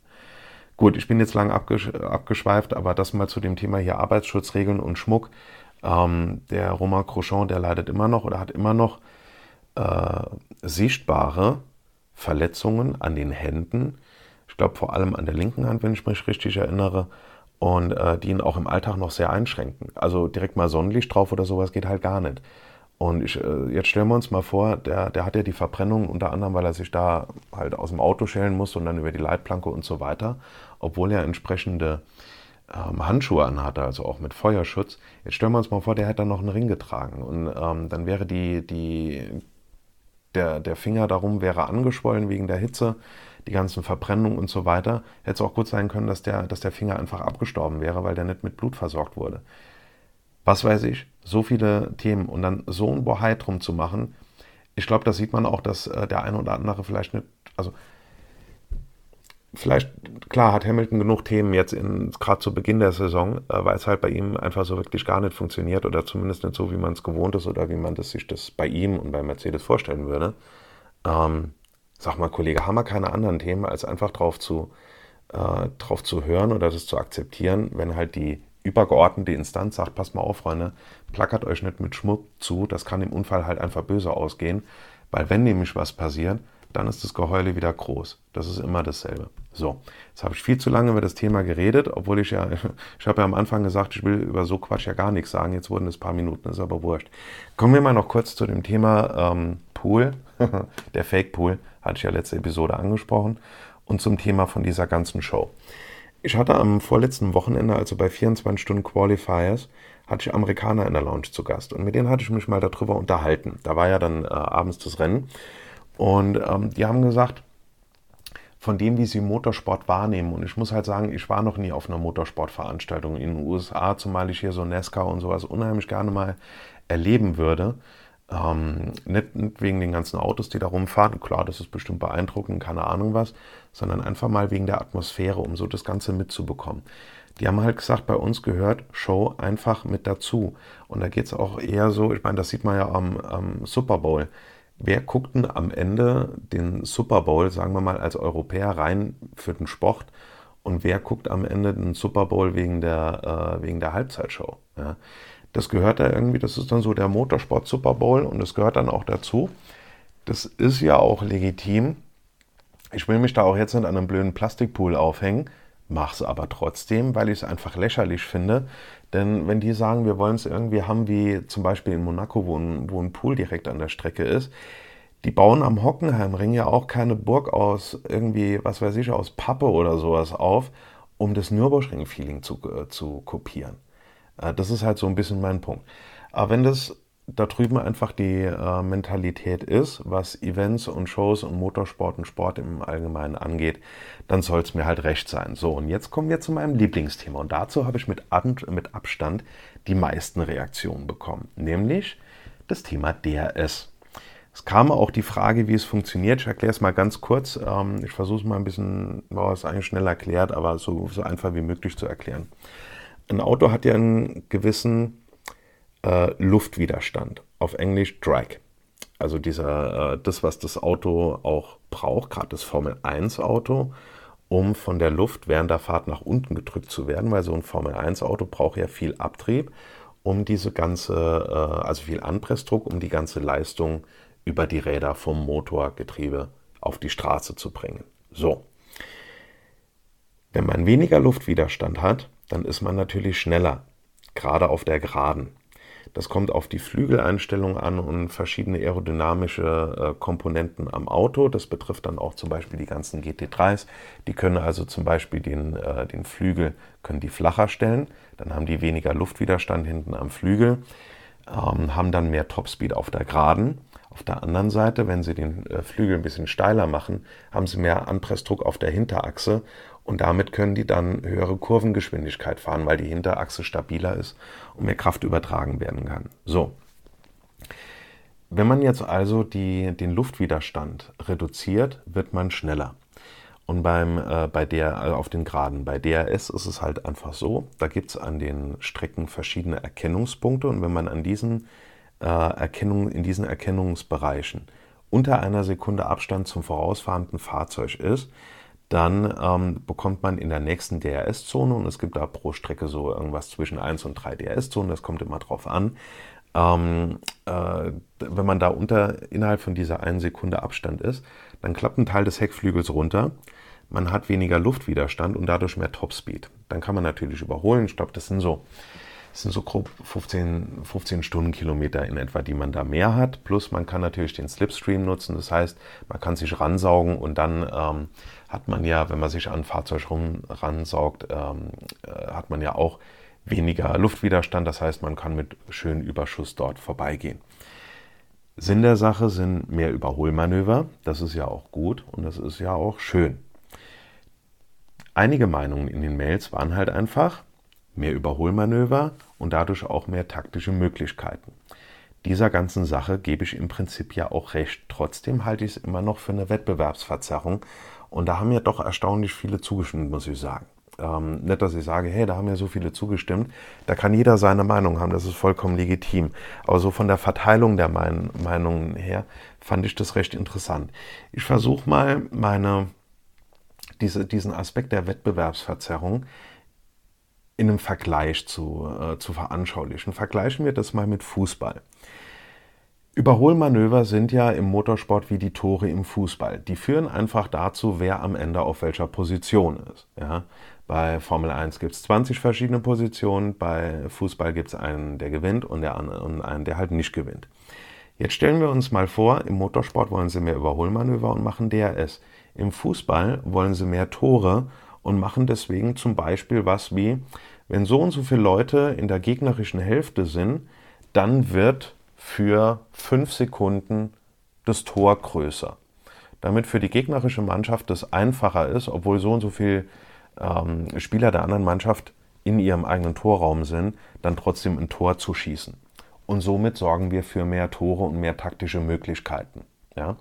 [0.81, 4.81] Gut, ich bin jetzt lang abgesch abgeschweift, aber das mal zu dem Thema hier Arbeitsschutzregeln
[4.81, 5.29] und Schmuck.
[5.83, 8.99] Ähm, der Romain Crochon, der leidet immer noch oder hat immer noch
[9.75, 10.23] äh,
[10.63, 11.59] sichtbare
[12.15, 13.99] Verletzungen an den Händen.
[14.49, 17.09] Ich glaube vor allem an der linken Hand, wenn ich mich richtig erinnere
[17.59, 19.89] und äh, die ihn auch im Alltag noch sehr einschränken.
[19.97, 22.41] Also direkt mal Sonnenlicht drauf oder sowas geht halt gar nicht.
[23.03, 26.07] Und ich, äh, jetzt stellen wir uns mal vor, der, der hat ja die Verbrennung
[26.11, 29.11] unter anderem, weil er sich da halt aus dem Auto schälen muss und dann über
[29.11, 30.37] die Leitplanke und so weiter,
[30.81, 32.03] obwohl er entsprechende
[32.71, 34.99] ähm, Handschuhe anhatte, also auch mit Feuerschutz.
[35.25, 37.89] Jetzt stellen wir uns mal vor, der hätte dann noch einen Ring getragen und ähm,
[37.89, 39.43] dann wäre die, die,
[40.35, 42.97] der, der Finger darum wäre angeschwollen wegen der Hitze
[43.47, 46.61] die ganzen Verbrennungen und so weiter, hätte es auch gut sein können, dass der, dass
[46.61, 49.41] der Finger einfach abgestorben wäre, weil der nicht mit Blut versorgt wurde.
[50.51, 54.17] Was weiß ich, so viele Themen und dann so ein Bohai drum zu machen,
[54.75, 57.25] ich glaube, da sieht man auch, dass äh, der eine oder andere vielleicht nicht,
[57.57, 57.73] also
[59.55, 59.93] vielleicht,
[60.29, 61.77] klar, hat Hamilton genug Themen jetzt
[62.19, 65.21] gerade zu Beginn der Saison, äh, weil es halt bei ihm einfach so wirklich gar
[65.21, 68.11] nicht funktioniert oder zumindest nicht so, wie man es gewohnt ist oder wie man das
[68.11, 70.35] sich das bei ihm und bei Mercedes vorstellen würde.
[71.07, 71.53] Ähm,
[71.97, 74.73] Sag mal, Kollege, haben wir keine anderen Themen, als einfach drauf zu,
[75.33, 80.15] äh, drauf zu hören oder das zu akzeptieren, wenn halt die übergeordnete Instanz sagt, passt
[80.15, 80.73] mal auf, Freunde,
[81.13, 84.63] plackert euch nicht mit Schmuck zu, das kann im Unfall halt einfach böse ausgehen,
[85.11, 86.41] weil wenn nämlich was passiert,
[86.73, 88.19] dann ist das Geheule wieder groß.
[88.33, 89.31] Das ist immer dasselbe.
[89.53, 92.49] So, jetzt habe ich viel zu lange über das Thema geredet, obwohl ich ja,
[92.99, 95.53] ich habe ja am Anfang gesagt, ich will über so Quatsch ja gar nichts sagen.
[95.53, 97.11] Jetzt wurden es ein paar Minuten, ist aber wurscht.
[97.57, 100.13] Kommen wir mal noch kurz zu dem Thema ähm, Pool.
[100.95, 103.39] Der Fake Pool hatte ich ja letzte Episode angesprochen.
[103.85, 105.51] Und zum Thema von dieser ganzen Show.
[106.23, 109.69] Ich hatte am vorletzten Wochenende, also bei 24 Stunden Qualifiers,
[110.07, 111.73] hatte ich Amerikaner in der Lounge zu Gast.
[111.73, 113.59] Und mit denen hatte ich mich mal darüber unterhalten.
[113.63, 115.29] Da war ja dann äh, abends das Rennen.
[115.97, 117.43] Und ähm, die haben gesagt,
[118.59, 120.35] von dem, wie sie Motorsport wahrnehmen.
[120.35, 123.97] Und ich muss halt sagen, ich war noch nie auf einer Motorsportveranstaltung in den USA,
[123.97, 126.37] zumal ich hier so NASCAR und sowas unheimlich gerne mal
[126.87, 127.77] erleben würde.
[128.31, 132.63] Ähm, nicht, nicht, wegen den ganzen Autos, die da rumfahren, klar, das ist bestimmt beeindruckend,
[132.63, 133.35] keine Ahnung was,
[133.73, 136.83] sondern einfach mal wegen der Atmosphäre, um so das Ganze mitzubekommen.
[137.41, 140.55] Die haben halt gesagt, bei uns gehört Show einfach mit dazu.
[140.89, 143.67] Und da geht es auch eher so, ich meine, das sieht man ja am, am
[143.67, 144.29] Super Bowl
[144.81, 149.55] wer guckt denn am Ende den Super Bowl, sagen wir mal, als Europäer rein für
[149.55, 150.07] den Sport
[150.63, 154.57] und wer guckt am Ende den Super Bowl wegen der, äh, wegen der Halbzeitshow?
[154.77, 154.97] Ja?
[155.53, 158.77] Das gehört da irgendwie, das ist dann so der Motorsport Super Bowl und das gehört
[158.77, 159.51] dann auch dazu.
[160.25, 161.97] Das ist ja auch legitim.
[162.93, 165.51] Ich will mich da auch jetzt nicht an einem blöden Plastikpool aufhängen,
[165.89, 168.69] mach's aber trotzdem, weil ich es einfach lächerlich finde,
[169.13, 172.57] denn wenn die sagen, wir wollen es irgendwie haben, wie zum Beispiel in Monaco, wo
[172.57, 174.53] ein, wo ein Pool direkt an der Strecke ist,
[175.25, 179.67] die bauen am Hockenheimring ja auch keine Burg aus irgendwie, was weiß ich, aus Pappe
[179.67, 180.71] oder sowas auf,
[181.19, 183.77] um das Nürburgring-Feeling zu, äh, zu kopieren.
[184.41, 185.85] Äh, das ist halt so ein bisschen mein Punkt.
[186.33, 186.97] Aber wenn das
[187.37, 192.59] da drüben einfach die äh, Mentalität ist, was Events und Shows und Motorsport und Sport
[192.59, 193.81] im Allgemeinen angeht,
[194.29, 195.55] dann soll es mir halt recht sein.
[195.55, 197.39] So, und jetzt kommen wir zu meinem Lieblingsthema.
[197.39, 198.25] Und dazu habe ich mit,
[198.69, 199.45] mit Abstand
[199.87, 202.19] die meisten Reaktionen bekommen, nämlich
[202.67, 203.93] das Thema DRS.
[204.53, 206.41] Es kam auch die Frage, wie es funktioniert.
[206.41, 207.59] Ich erkläre es mal ganz kurz.
[207.65, 211.23] Ähm, ich versuche es mal ein bisschen, war es eigentlich schnell erklärt, aber so, so
[211.23, 212.49] einfach wie möglich zu erklären.
[213.31, 215.25] Ein Auto hat ja einen gewissen
[216.05, 218.59] äh, Luftwiderstand, auf Englisch Drag.
[219.21, 223.95] Also dieser, äh, das, was das Auto auch braucht, gerade das Formel 1 Auto,
[224.49, 227.63] um von der Luft während der Fahrt nach unten gedrückt zu werden, weil so ein
[227.63, 229.71] Formel 1 Auto braucht ja viel Abtrieb,
[230.25, 234.09] um diese ganze, äh, also viel Anpressdruck, um die ganze Leistung
[234.45, 236.49] über die Räder vom Motorgetriebe
[236.81, 238.03] auf die Straße zu bringen.
[238.33, 238.65] So.
[240.53, 243.85] Wenn man weniger Luftwiderstand hat, dann ist man natürlich schneller,
[244.35, 245.49] gerade auf der Geraden.
[246.13, 251.49] Das kommt auf die Flügeleinstellung an und verschiedene aerodynamische äh, Komponenten am Auto.
[251.49, 253.87] Das betrifft dann auch zum Beispiel die ganzen GT3s.
[254.27, 258.09] Die können also zum Beispiel den, äh, den Flügel können die flacher stellen.
[258.37, 260.79] Dann haben die weniger Luftwiderstand hinten am Flügel,
[261.49, 263.79] ähm, haben dann mehr Topspeed auf der Geraden.
[264.11, 267.79] Auf der anderen Seite, wenn Sie den äh, Flügel ein bisschen steiler machen, haben Sie
[267.79, 269.63] mehr Anpressdruck auf der Hinterachse
[270.05, 274.37] und damit können die dann höhere Kurvengeschwindigkeit fahren, weil die Hinterachse stabiler ist
[274.75, 276.25] und mehr Kraft übertragen werden kann.
[276.45, 276.73] So.
[278.53, 282.97] Wenn man jetzt also die, den Luftwiderstand reduziert, wird man schneller.
[283.65, 287.33] Und beim, äh, bei der, also auf den Graden, bei DRS ist es halt einfach
[287.33, 291.69] so, da gibt es an den Strecken verschiedene Erkennungspunkte und wenn man an diesen
[292.21, 294.63] äh, Erkennung, in diesen Erkennungsbereichen
[295.11, 298.31] unter einer Sekunde Abstand zum vorausfahrenden Fahrzeug ist,
[298.89, 303.13] dann ähm, bekommt man in der nächsten DRS-Zone, und es gibt da pro Strecke so
[303.13, 305.97] irgendwas zwischen 1 und 3 DRS-Zonen, das kommt immer drauf an.
[306.55, 311.25] Ähm, äh, wenn man da unter innerhalb von dieser einen Sekunde Abstand ist,
[311.63, 313.31] dann klappt ein Teil des Heckflügels runter.
[313.89, 316.51] Man hat weniger Luftwiderstand und dadurch mehr Topspeed.
[316.69, 317.85] Dann kann man natürlich überholen.
[317.85, 318.65] Ich glaube, das sind so
[319.33, 323.45] das sind so grob 15, 15 Stundenkilometer in etwa, die man da mehr hat.
[323.45, 325.37] Plus man kann natürlich den Slipstream nutzen.
[325.37, 328.09] Das heißt, man kann sich ransaugen und dann ähm,
[328.49, 331.71] hat man ja, wenn man sich an ein Fahrzeug rum ransaugt, ähm,
[332.03, 332.99] äh, hat man ja auch
[333.45, 334.67] weniger Luftwiderstand.
[334.67, 337.41] Das heißt, man kann mit schönem Überschuss dort vorbeigehen.
[338.57, 340.87] Sinn der Sache sind mehr Überholmanöver.
[341.05, 343.39] Das ist ja auch gut und das ist ja auch schön.
[345.15, 347.43] Einige Meinungen in den Mails waren halt einfach,
[347.95, 351.53] mehr Überholmanöver und dadurch auch mehr taktische Möglichkeiten.
[352.25, 354.83] Dieser ganzen Sache gebe ich im Prinzip ja auch recht.
[354.89, 357.65] Trotzdem halte ich es immer noch für eine Wettbewerbsverzerrung
[358.11, 360.67] und da haben ja doch erstaunlich viele zugestimmt, muss ich sagen.
[360.99, 363.51] Ähm, nicht, dass ich sage, hey, da haben ja so viele zugestimmt.
[363.87, 366.33] Da kann jeder seine Meinung haben, das ist vollkommen legitim.
[366.67, 369.25] Aber so von der Verteilung der mein Meinungen her
[369.61, 370.91] fand ich das recht interessant.
[371.33, 372.89] Ich versuche mal meine,
[374.03, 376.27] diese, diesen Aspekt der Wettbewerbsverzerrung
[377.61, 380.15] in einem Vergleich zu, äh, zu veranschaulichen.
[380.15, 381.83] Vergleichen wir das mal mit Fußball.
[383.15, 386.59] Überholmanöver sind ja im Motorsport wie die Tore im Fußball.
[386.59, 390.07] Die führen einfach dazu, wer am Ende auf welcher Position ist.
[390.19, 390.45] Ja?
[390.87, 395.67] Bei Formel 1 gibt es 20 verschiedene Positionen, bei Fußball gibt es einen, der gewinnt
[395.67, 397.47] und, der, und einen, der halt nicht gewinnt.
[398.17, 402.23] Jetzt stellen wir uns mal vor, im Motorsport wollen sie mehr Überholmanöver und machen DRS.
[402.55, 404.69] Im Fußball wollen sie mehr Tore
[405.03, 407.19] und machen deswegen zum Beispiel was wie,
[407.71, 410.69] wenn so und so viele Leute in der gegnerischen Hälfte sind,
[411.13, 414.13] dann wird für fünf Sekunden
[414.65, 415.77] das Tor größer.
[416.41, 419.85] Damit für die gegnerische Mannschaft das einfacher ist, obwohl so und so viele
[420.41, 425.33] ähm, Spieler der anderen Mannschaft in ihrem eigenen Torraum sind, dann trotzdem ein Tor zu
[425.33, 425.75] schießen.
[426.27, 429.63] Und somit sorgen wir für mehr Tore und mehr taktische Möglichkeiten.
[429.95, 430.17] Ja?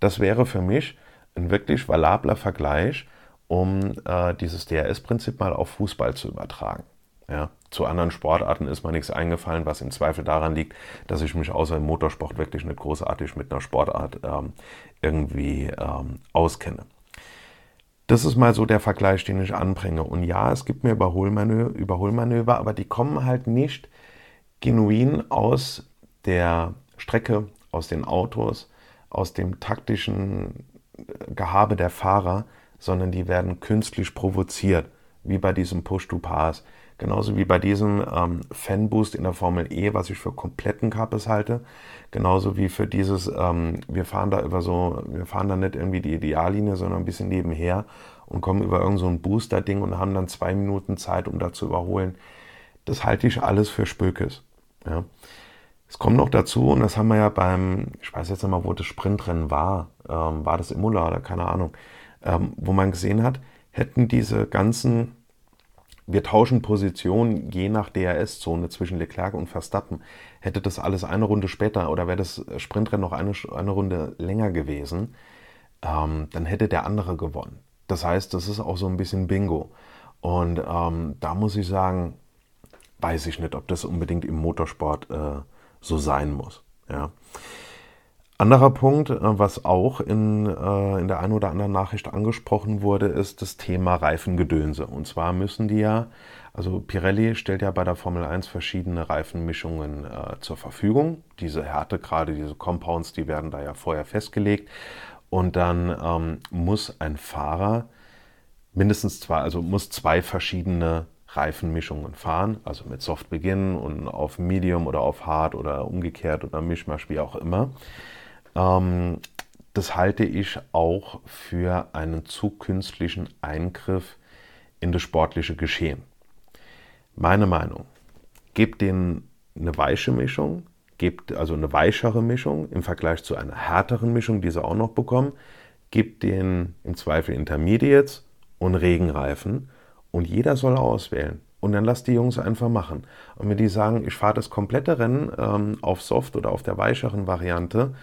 [0.00, 0.96] Das wäre für mich
[1.34, 3.06] ein wirklich valabler Vergleich,
[3.46, 6.84] um äh, dieses DRS-Prinzip mal auf Fußball zu übertragen.
[7.28, 10.74] Ja, zu anderen Sportarten ist mir nichts eingefallen, was im Zweifel daran liegt,
[11.06, 14.52] dass ich mich außer im Motorsport wirklich nicht großartig mit einer Sportart ähm,
[15.00, 16.84] irgendwie ähm, auskenne.
[18.06, 20.02] Das ist mal so der Vergleich, den ich anbringe.
[20.02, 23.88] Und ja, es gibt mir Überholmanöver, Überholmanöver, aber die kommen halt nicht
[24.60, 25.90] genuin aus
[26.26, 28.70] der Strecke, aus den Autos,
[29.08, 30.64] aus dem taktischen
[31.34, 32.44] Gehabe der Fahrer,
[32.78, 34.90] sondern die werden künstlich provoziert,
[35.22, 36.64] wie bei diesem Push-to-Pass
[36.96, 41.28] Genauso wie bei diesem ähm, Fanboost in der Formel E, was ich für kompletten Kappes
[41.28, 41.64] halte.
[42.12, 46.00] Genauso wie für dieses, ähm, wir fahren da über so, wir fahren da nicht irgendwie
[46.00, 47.84] die Ideallinie, sondern ein bisschen nebenher
[48.26, 51.66] und kommen über irgend so Booster-Ding und haben dann zwei Minuten Zeit, um da zu
[51.66, 52.14] überholen.
[52.84, 54.44] Das halte ich alles für Spökes.
[54.86, 55.04] Ja.
[55.88, 58.64] Es kommt noch dazu, und das haben wir ja beim, ich weiß jetzt nicht mal,
[58.64, 61.76] wo das Sprintrennen war, ähm, war das Imola oder keine Ahnung,
[62.22, 65.16] ähm, wo man gesehen hat, hätten diese ganzen
[66.06, 70.02] wir tauschen Positionen je nach DRS-Zone zwischen Leclerc und Verstappen.
[70.40, 74.50] Hätte das alles eine Runde später oder wäre das Sprintrennen noch eine, eine Runde länger
[74.50, 75.14] gewesen,
[75.82, 77.58] ähm, dann hätte der andere gewonnen.
[77.86, 79.72] Das heißt, das ist auch so ein bisschen Bingo.
[80.20, 82.14] Und ähm, da muss ich sagen,
[82.98, 85.40] weiß ich nicht, ob das unbedingt im Motorsport äh,
[85.80, 86.64] so sein muss.
[86.88, 87.10] Ja.
[88.36, 93.06] Anderer Punkt, äh, was auch in, äh, in der einen oder anderen Nachricht angesprochen wurde,
[93.06, 94.86] ist das Thema Reifengedönse.
[94.86, 96.08] Und zwar müssen die ja,
[96.52, 101.22] also Pirelli stellt ja bei der Formel 1 verschiedene Reifenmischungen äh, zur Verfügung.
[101.38, 104.68] Diese Härte, gerade diese Compounds, die werden da ja vorher festgelegt.
[105.30, 107.88] Und dann ähm, muss ein Fahrer
[108.72, 114.86] mindestens zwei, also muss zwei verschiedene Reifenmischungen fahren, also mit Soft beginnen und auf Medium
[114.86, 117.70] oder auf Hard oder umgekehrt oder Mischmasch, wie auch immer.
[118.54, 119.18] Ähm,
[119.72, 124.16] das halte ich auch für einen zu künstlichen Eingriff
[124.80, 126.02] in das sportliche Geschehen.
[127.16, 127.86] Meine Meinung,
[128.54, 130.64] gebt denen eine weiche Mischung,
[130.98, 134.90] gebt also eine weichere Mischung im Vergleich zu einer härteren Mischung, die sie auch noch
[134.90, 135.32] bekommen,
[135.90, 138.26] gebt denen im Zweifel Intermediates
[138.58, 139.70] und Regenreifen
[140.10, 141.40] und jeder soll auswählen.
[141.60, 143.06] Und dann lasst die Jungs einfach machen.
[143.36, 146.76] Und wenn die sagen, ich fahre das komplette Rennen ähm, auf Soft oder auf der
[146.76, 147.94] weicheren Variante,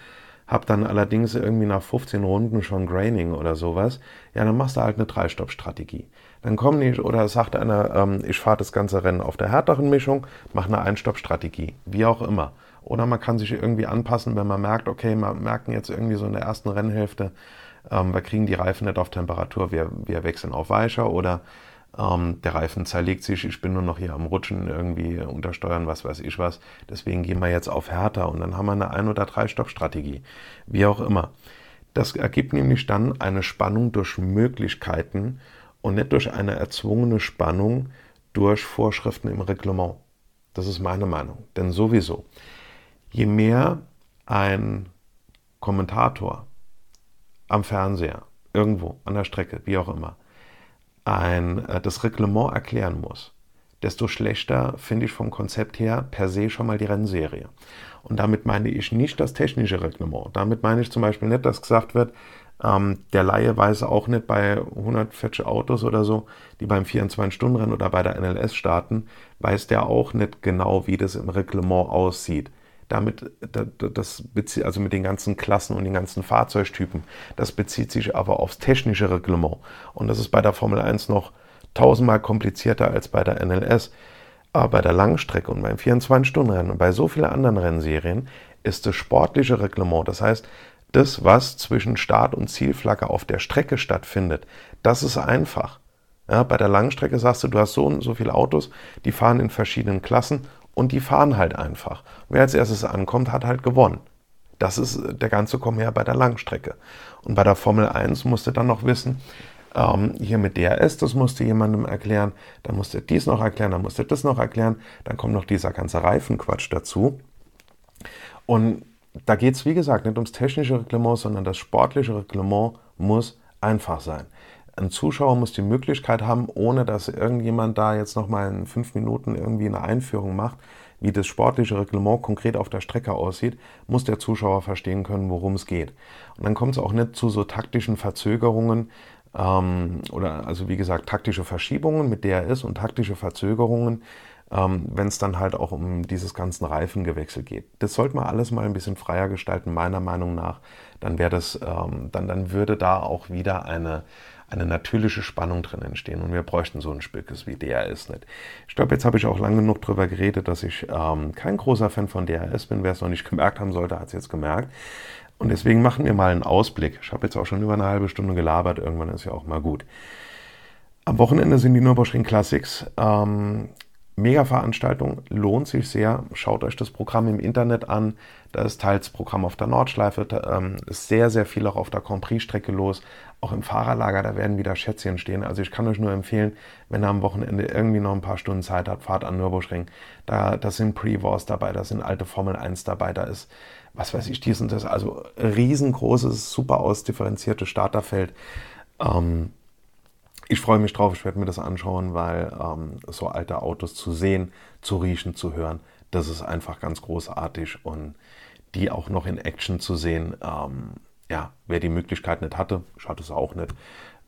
[0.52, 4.00] hab dann allerdings irgendwie nach 15 Runden schon Graining oder sowas,
[4.34, 6.06] ja, dann machst du halt eine Dreistopp-Strategie.
[6.42, 9.88] Dann komm nicht, oder sagt einer, ähm, ich fahre das ganze Rennen auf der härteren
[9.88, 12.52] Mischung, mach eine Einstopp-Strategie, wie auch immer.
[12.82, 16.26] Oder man kann sich irgendwie anpassen, wenn man merkt, okay, wir merken jetzt irgendwie so
[16.26, 17.30] in der ersten Rennhälfte,
[17.90, 21.40] ähm, wir kriegen die Reifen nicht auf Temperatur, wir, wir wechseln auf weicher oder
[21.96, 26.04] ähm, der Reifen zerlegt sich, ich bin nur noch hier am Rutschen, irgendwie untersteuern, was
[26.04, 26.60] weiß ich was.
[26.88, 30.22] Deswegen gehen wir jetzt auf härter und dann haben wir eine Ein- oder Drei-Stopp-Strategie.
[30.66, 31.32] Wie auch immer.
[31.94, 35.40] Das ergibt nämlich dann eine Spannung durch Möglichkeiten
[35.82, 37.90] und nicht durch eine erzwungene Spannung
[38.32, 39.96] durch Vorschriften im Reglement.
[40.54, 41.44] Das ist meine Meinung.
[41.56, 42.24] Denn sowieso,
[43.10, 43.82] je mehr
[44.24, 44.88] ein
[45.60, 46.46] Kommentator
[47.48, 48.22] am Fernseher,
[48.54, 50.16] irgendwo, an der Strecke, wie auch immer,
[51.04, 53.32] ein, äh, das Reglement erklären muss,
[53.82, 57.48] desto schlechter finde ich vom Konzept her per se schon mal die Rennserie.
[58.02, 60.30] Und damit meine ich nicht das technische Reglement.
[60.34, 62.12] Damit meine ich zum Beispiel nicht, dass gesagt wird,
[62.62, 66.26] ähm, der Laie weiß auch nicht bei 140 Autos oder so,
[66.60, 69.06] die beim 24-Stunden-Rennen oder bei der NLS starten,
[69.40, 72.50] weiß der auch nicht genau, wie das im Reglement aussieht
[72.88, 77.04] damit, das bezieht, also mit den ganzen Klassen und den ganzen Fahrzeugtypen,
[77.36, 79.58] das bezieht sich aber aufs technische Reglement.
[79.94, 81.32] Und das ist bei der Formel 1 noch
[81.74, 83.92] tausendmal komplizierter als bei der NLS.
[84.52, 88.28] Aber bei der Langstrecke und beim 24-Stunden-Rennen und bei so vielen anderen Rennserien
[88.62, 90.46] ist das sportliche Reglement, das heißt,
[90.92, 94.46] das, was zwischen Start und Zielflagge auf der Strecke stattfindet,
[94.82, 95.80] das ist einfach.
[96.30, 98.70] Ja, bei der Langstrecke sagst du, du hast so und so viele Autos,
[99.04, 100.42] die fahren in verschiedenen Klassen
[100.74, 102.02] und die fahren halt einfach.
[102.28, 104.00] Wer als erstes ankommt, hat halt gewonnen.
[104.58, 106.76] Das ist der ganze Kommen bei der Langstrecke.
[107.22, 109.20] Und bei der Formel 1 musst du dann noch wissen,
[109.74, 113.72] ähm, hier mit DRS, das musst du jemandem erklären, dann musst du dies noch erklären,
[113.72, 117.20] dann musst du das noch erklären, dann kommt noch dieser ganze Reifenquatsch dazu.
[118.46, 118.84] Und
[119.26, 124.00] da geht es, wie gesagt, nicht ums technische Reglement, sondern das sportliche Reglement muss einfach
[124.00, 124.26] sein.
[124.74, 129.34] Ein Zuschauer muss die Möglichkeit haben, ohne dass irgendjemand da jetzt nochmal in fünf Minuten
[129.34, 130.58] irgendwie eine Einführung macht,
[131.00, 135.54] wie das sportliche Reglement konkret auf der Strecke aussieht, muss der Zuschauer verstehen können, worum
[135.54, 135.92] es geht.
[136.38, 138.90] Und dann kommt es auch nicht zu so taktischen Verzögerungen
[139.34, 144.02] ähm, oder also wie gesagt taktische Verschiebungen mit DRS und taktische Verzögerungen,
[144.50, 147.64] ähm, wenn es dann halt auch um dieses ganzen Reifengewechsel geht.
[147.78, 150.60] Das sollte man alles mal ein bisschen freier gestalten, meiner Meinung nach.
[151.00, 154.04] Dann wäre das, ähm, dann, dann würde da auch wieder eine,
[154.52, 156.22] eine natürliche Spannung drin entstehen.
[156.22, 158.26] Und wir bräuchten so ein Spückes wie DRS nicht.
[158.68, 161.90] Ich glaube, jetzt habe ich auch lang genug darüber geredet, dass ich ähm, kein großer
[161.90, 162.82] Fan von DRS bin.
[162.82, 164.68] Wer es noch nicht gemerkt haben sollte, hat es jetzt gemerkt.
[165.38, 167.00] Und deswegen machen wir mal einen Ausblick.
[167.02, 168.78] Ich habe jetzt auch schon über eine halbe Stunde gelabert.
[168.78, 169.84] Irgendwann ist ja auch mal gut.
[171.04, 172.86] Am Wochenende sind die Nürburgring Classics.
[172.96, 173.70] Ähm,
[174.14, 176.24] Mega Veranstaltung, lohnt sich sehr.
[176.34, 178.14] Schaut euch das Programm im Internet an.
[178.52, 181.88] Da ist teils Programm auf der Nordschleife, da ähm, ist sehr, sehr viel auch auf
[181.88, 183.02] der Grand Prix-Strecke los.
[183.42, 185.42] Auch im Fahrerlager, da werden wieder Schätzchen stehen.
[185.42, 186.56] Also ich kann euch nur empfehlen,
[186.88, 189.86] wenn ihr am Wochenende irgendwie noch ein paar Stunden Zeit habt, fahrt an Nürburgring.
[190.26, 193.50] Da, da sind Pre-Wars dabei, da sind alte Formel 1 dabei, da ist,
[193.94, 194.86] was weiß ich, dies und das.
[194.86, 198.32] Also riesengroßes, super ausdifferenziertes Starterfeld.
[199.00, 199.50] Ähm,
[200.48, 204.12] ich freue mich drauf, ich werde mir das anschauen, weil ähm, so alte Autos zu
[204.12, 205.80] sehen, zu riechen, zu hören,
[206.12, 208.14] das ist einfach ganz großartig und
[208.74, 210.92] die auch noch in Action zu sehen, ähm,
[211.32, 213.74] ja, wer die Möglichkeit nicht hatte, schaut es auch nicht,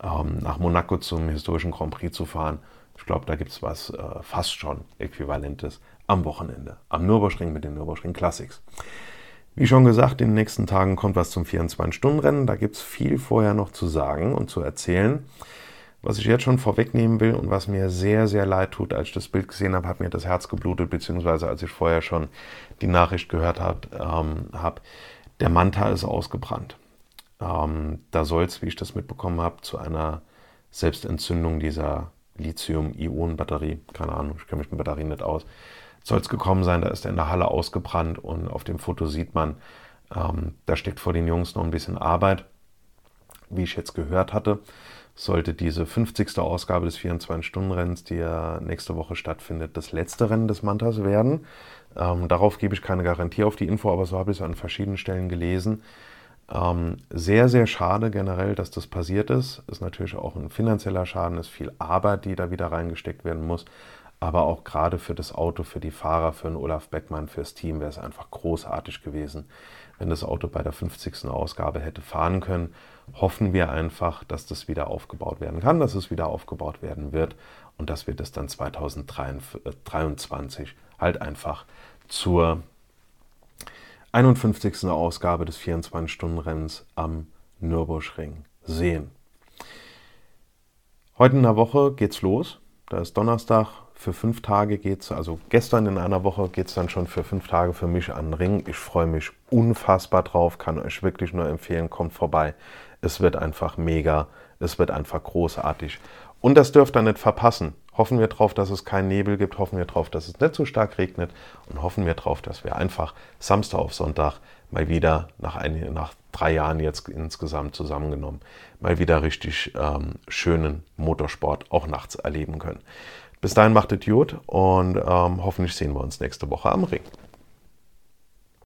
[0.02, 2.58] ähm, nach Monaco zum historischen Grand Prix zu fahren.
[2.96, 7.64] Ich glaube, da gibt es was äh, fast schon Äquivalentes am Wochenende, am Nürburgring mit
[7.64, 8.62] den Nürburgring Classics.
[9.54, 12.46] Wie schon gesagt, in den nächsten Tagen kommt was zum 24-Stunden-Rennen.
[12.46, 15.24] Da gibt es viel vorher noch zu sagen und zu erzählen.
[16.02, 19.14] Was ich jetzt schon vorwegnehmen will und was mir sehr, sehr leid tut, als ich
[19.14, 22.28] das Bild gesehen habe, hat mir das Herz geblutet, beziehungsweise als ich vorher schon
[22.80, 24.80] die Nachricht gehört habe, ähm, hab,
[25.40, 26.76] der Manta ist ausgebrannt.
[27.44, 30.22] Ähm, da soll es, wie ich das mitbekommen habe, zu einer
[30.70, 35.46] Selbstentzündung dieser Lithium-Ionen-Batterie, keine Ahnung, ich kenne mich mit Batterien nicht aus,
[36.02, 39.06] soll es gekommen sein, da ist er in der Halle ausgebrannt und auf dem Foto
[39.06, 39.56] sieht man,
[40.14, 42.44] ähm, da steckt vor den Jungs noch ein bisschen Arbeit,
[43.50, 44.60] wie ich jetzt gehört hatte
[45.14, 46.38] sollte diese 50.
[46.38, 51.46] Ausgabe des 24-Stunden-Rennens, die ja nächste Woche stattfindet, das letzte Rennen des Mantas werden.
[51.96, 54.54] Ähm, darauf gebe ich keine Garantie auf die Info, aber so habe ich es an
[54.54, 55.82] verschiedenen Stellen gelesen.
[56.50, 59.62] Ähm, sehr, sehr schade generell, dass das passiert ist.
[59.66, 63.64] Ist natürlich auch ein finanzieller Schaden, ist viel Arbeit, die da wieder reingesteckt werden muss.
[64.20, 67.80] Aber auch gerade für das Auto, für die Fahrer, für den Olaf Beckmann, fürs Team
[67.80, 69.46] wäre es einfach großartig gewesen,
[69.98, 71.26] wenn das Auto bei der 50.
[71.26, 72.72] Ausgabe hätte fahren können.
[73.14, 77.36] Hoffen wir einfach, dass das wieder aufgebaut werden kann, dass es wieder aufgebaut werden wird
[77.76, 81.66] und dass wir das dann 2023 halt einfach
[82.08, 82.62] zur
[84.14, 84.84] 51.
[84.84, 87.26] Ausgabe des 24-Stunden-Rennens am
[87.58, 89.10] Nürburgring sehen.
[91.18, 92.60] Heute in der Woche geht's los.
[92.88, 96.74] Da ist Donnerstag, für fünf Tage geht es, also gestern in einer Woche geht es
[96.74, 98.64] dann schon für fünf Tage für mich an den Ring.
[98.68, 102.54] Ich freue mich unfassbar drauf, kann euch wirklich nur empfehlen, kommt vorbei.
[103.00, 104.28] Es wird einfach mega,
[104.60, 105.98] es wird einfach großartig.
[106.44, 107.72] Und das dürft ihr nicht verpassen.
[107.96, 110.66] Hoffen wir drauf, dass es keinen Nebel gibt, hoffen wir drauf, dass es nicht so
[110.66, 111.30] stark regnet
[111.70, 114.40] und hoffen wir drauf, dass wir einfach Samstag auf Sonntag
[114.70, 118.42] mal wieder nach, ein, nach drei Jahren jetzt insgesamt zusammengenommen
[118.78, 122.80] mal wieder richtig ähm, schönen Motorsport auch nachts erleben können.
[123.40, 127.00] Bis dahin macht es gut und ähm, hoffentlich sehen wir uns nächste Woche am Ring.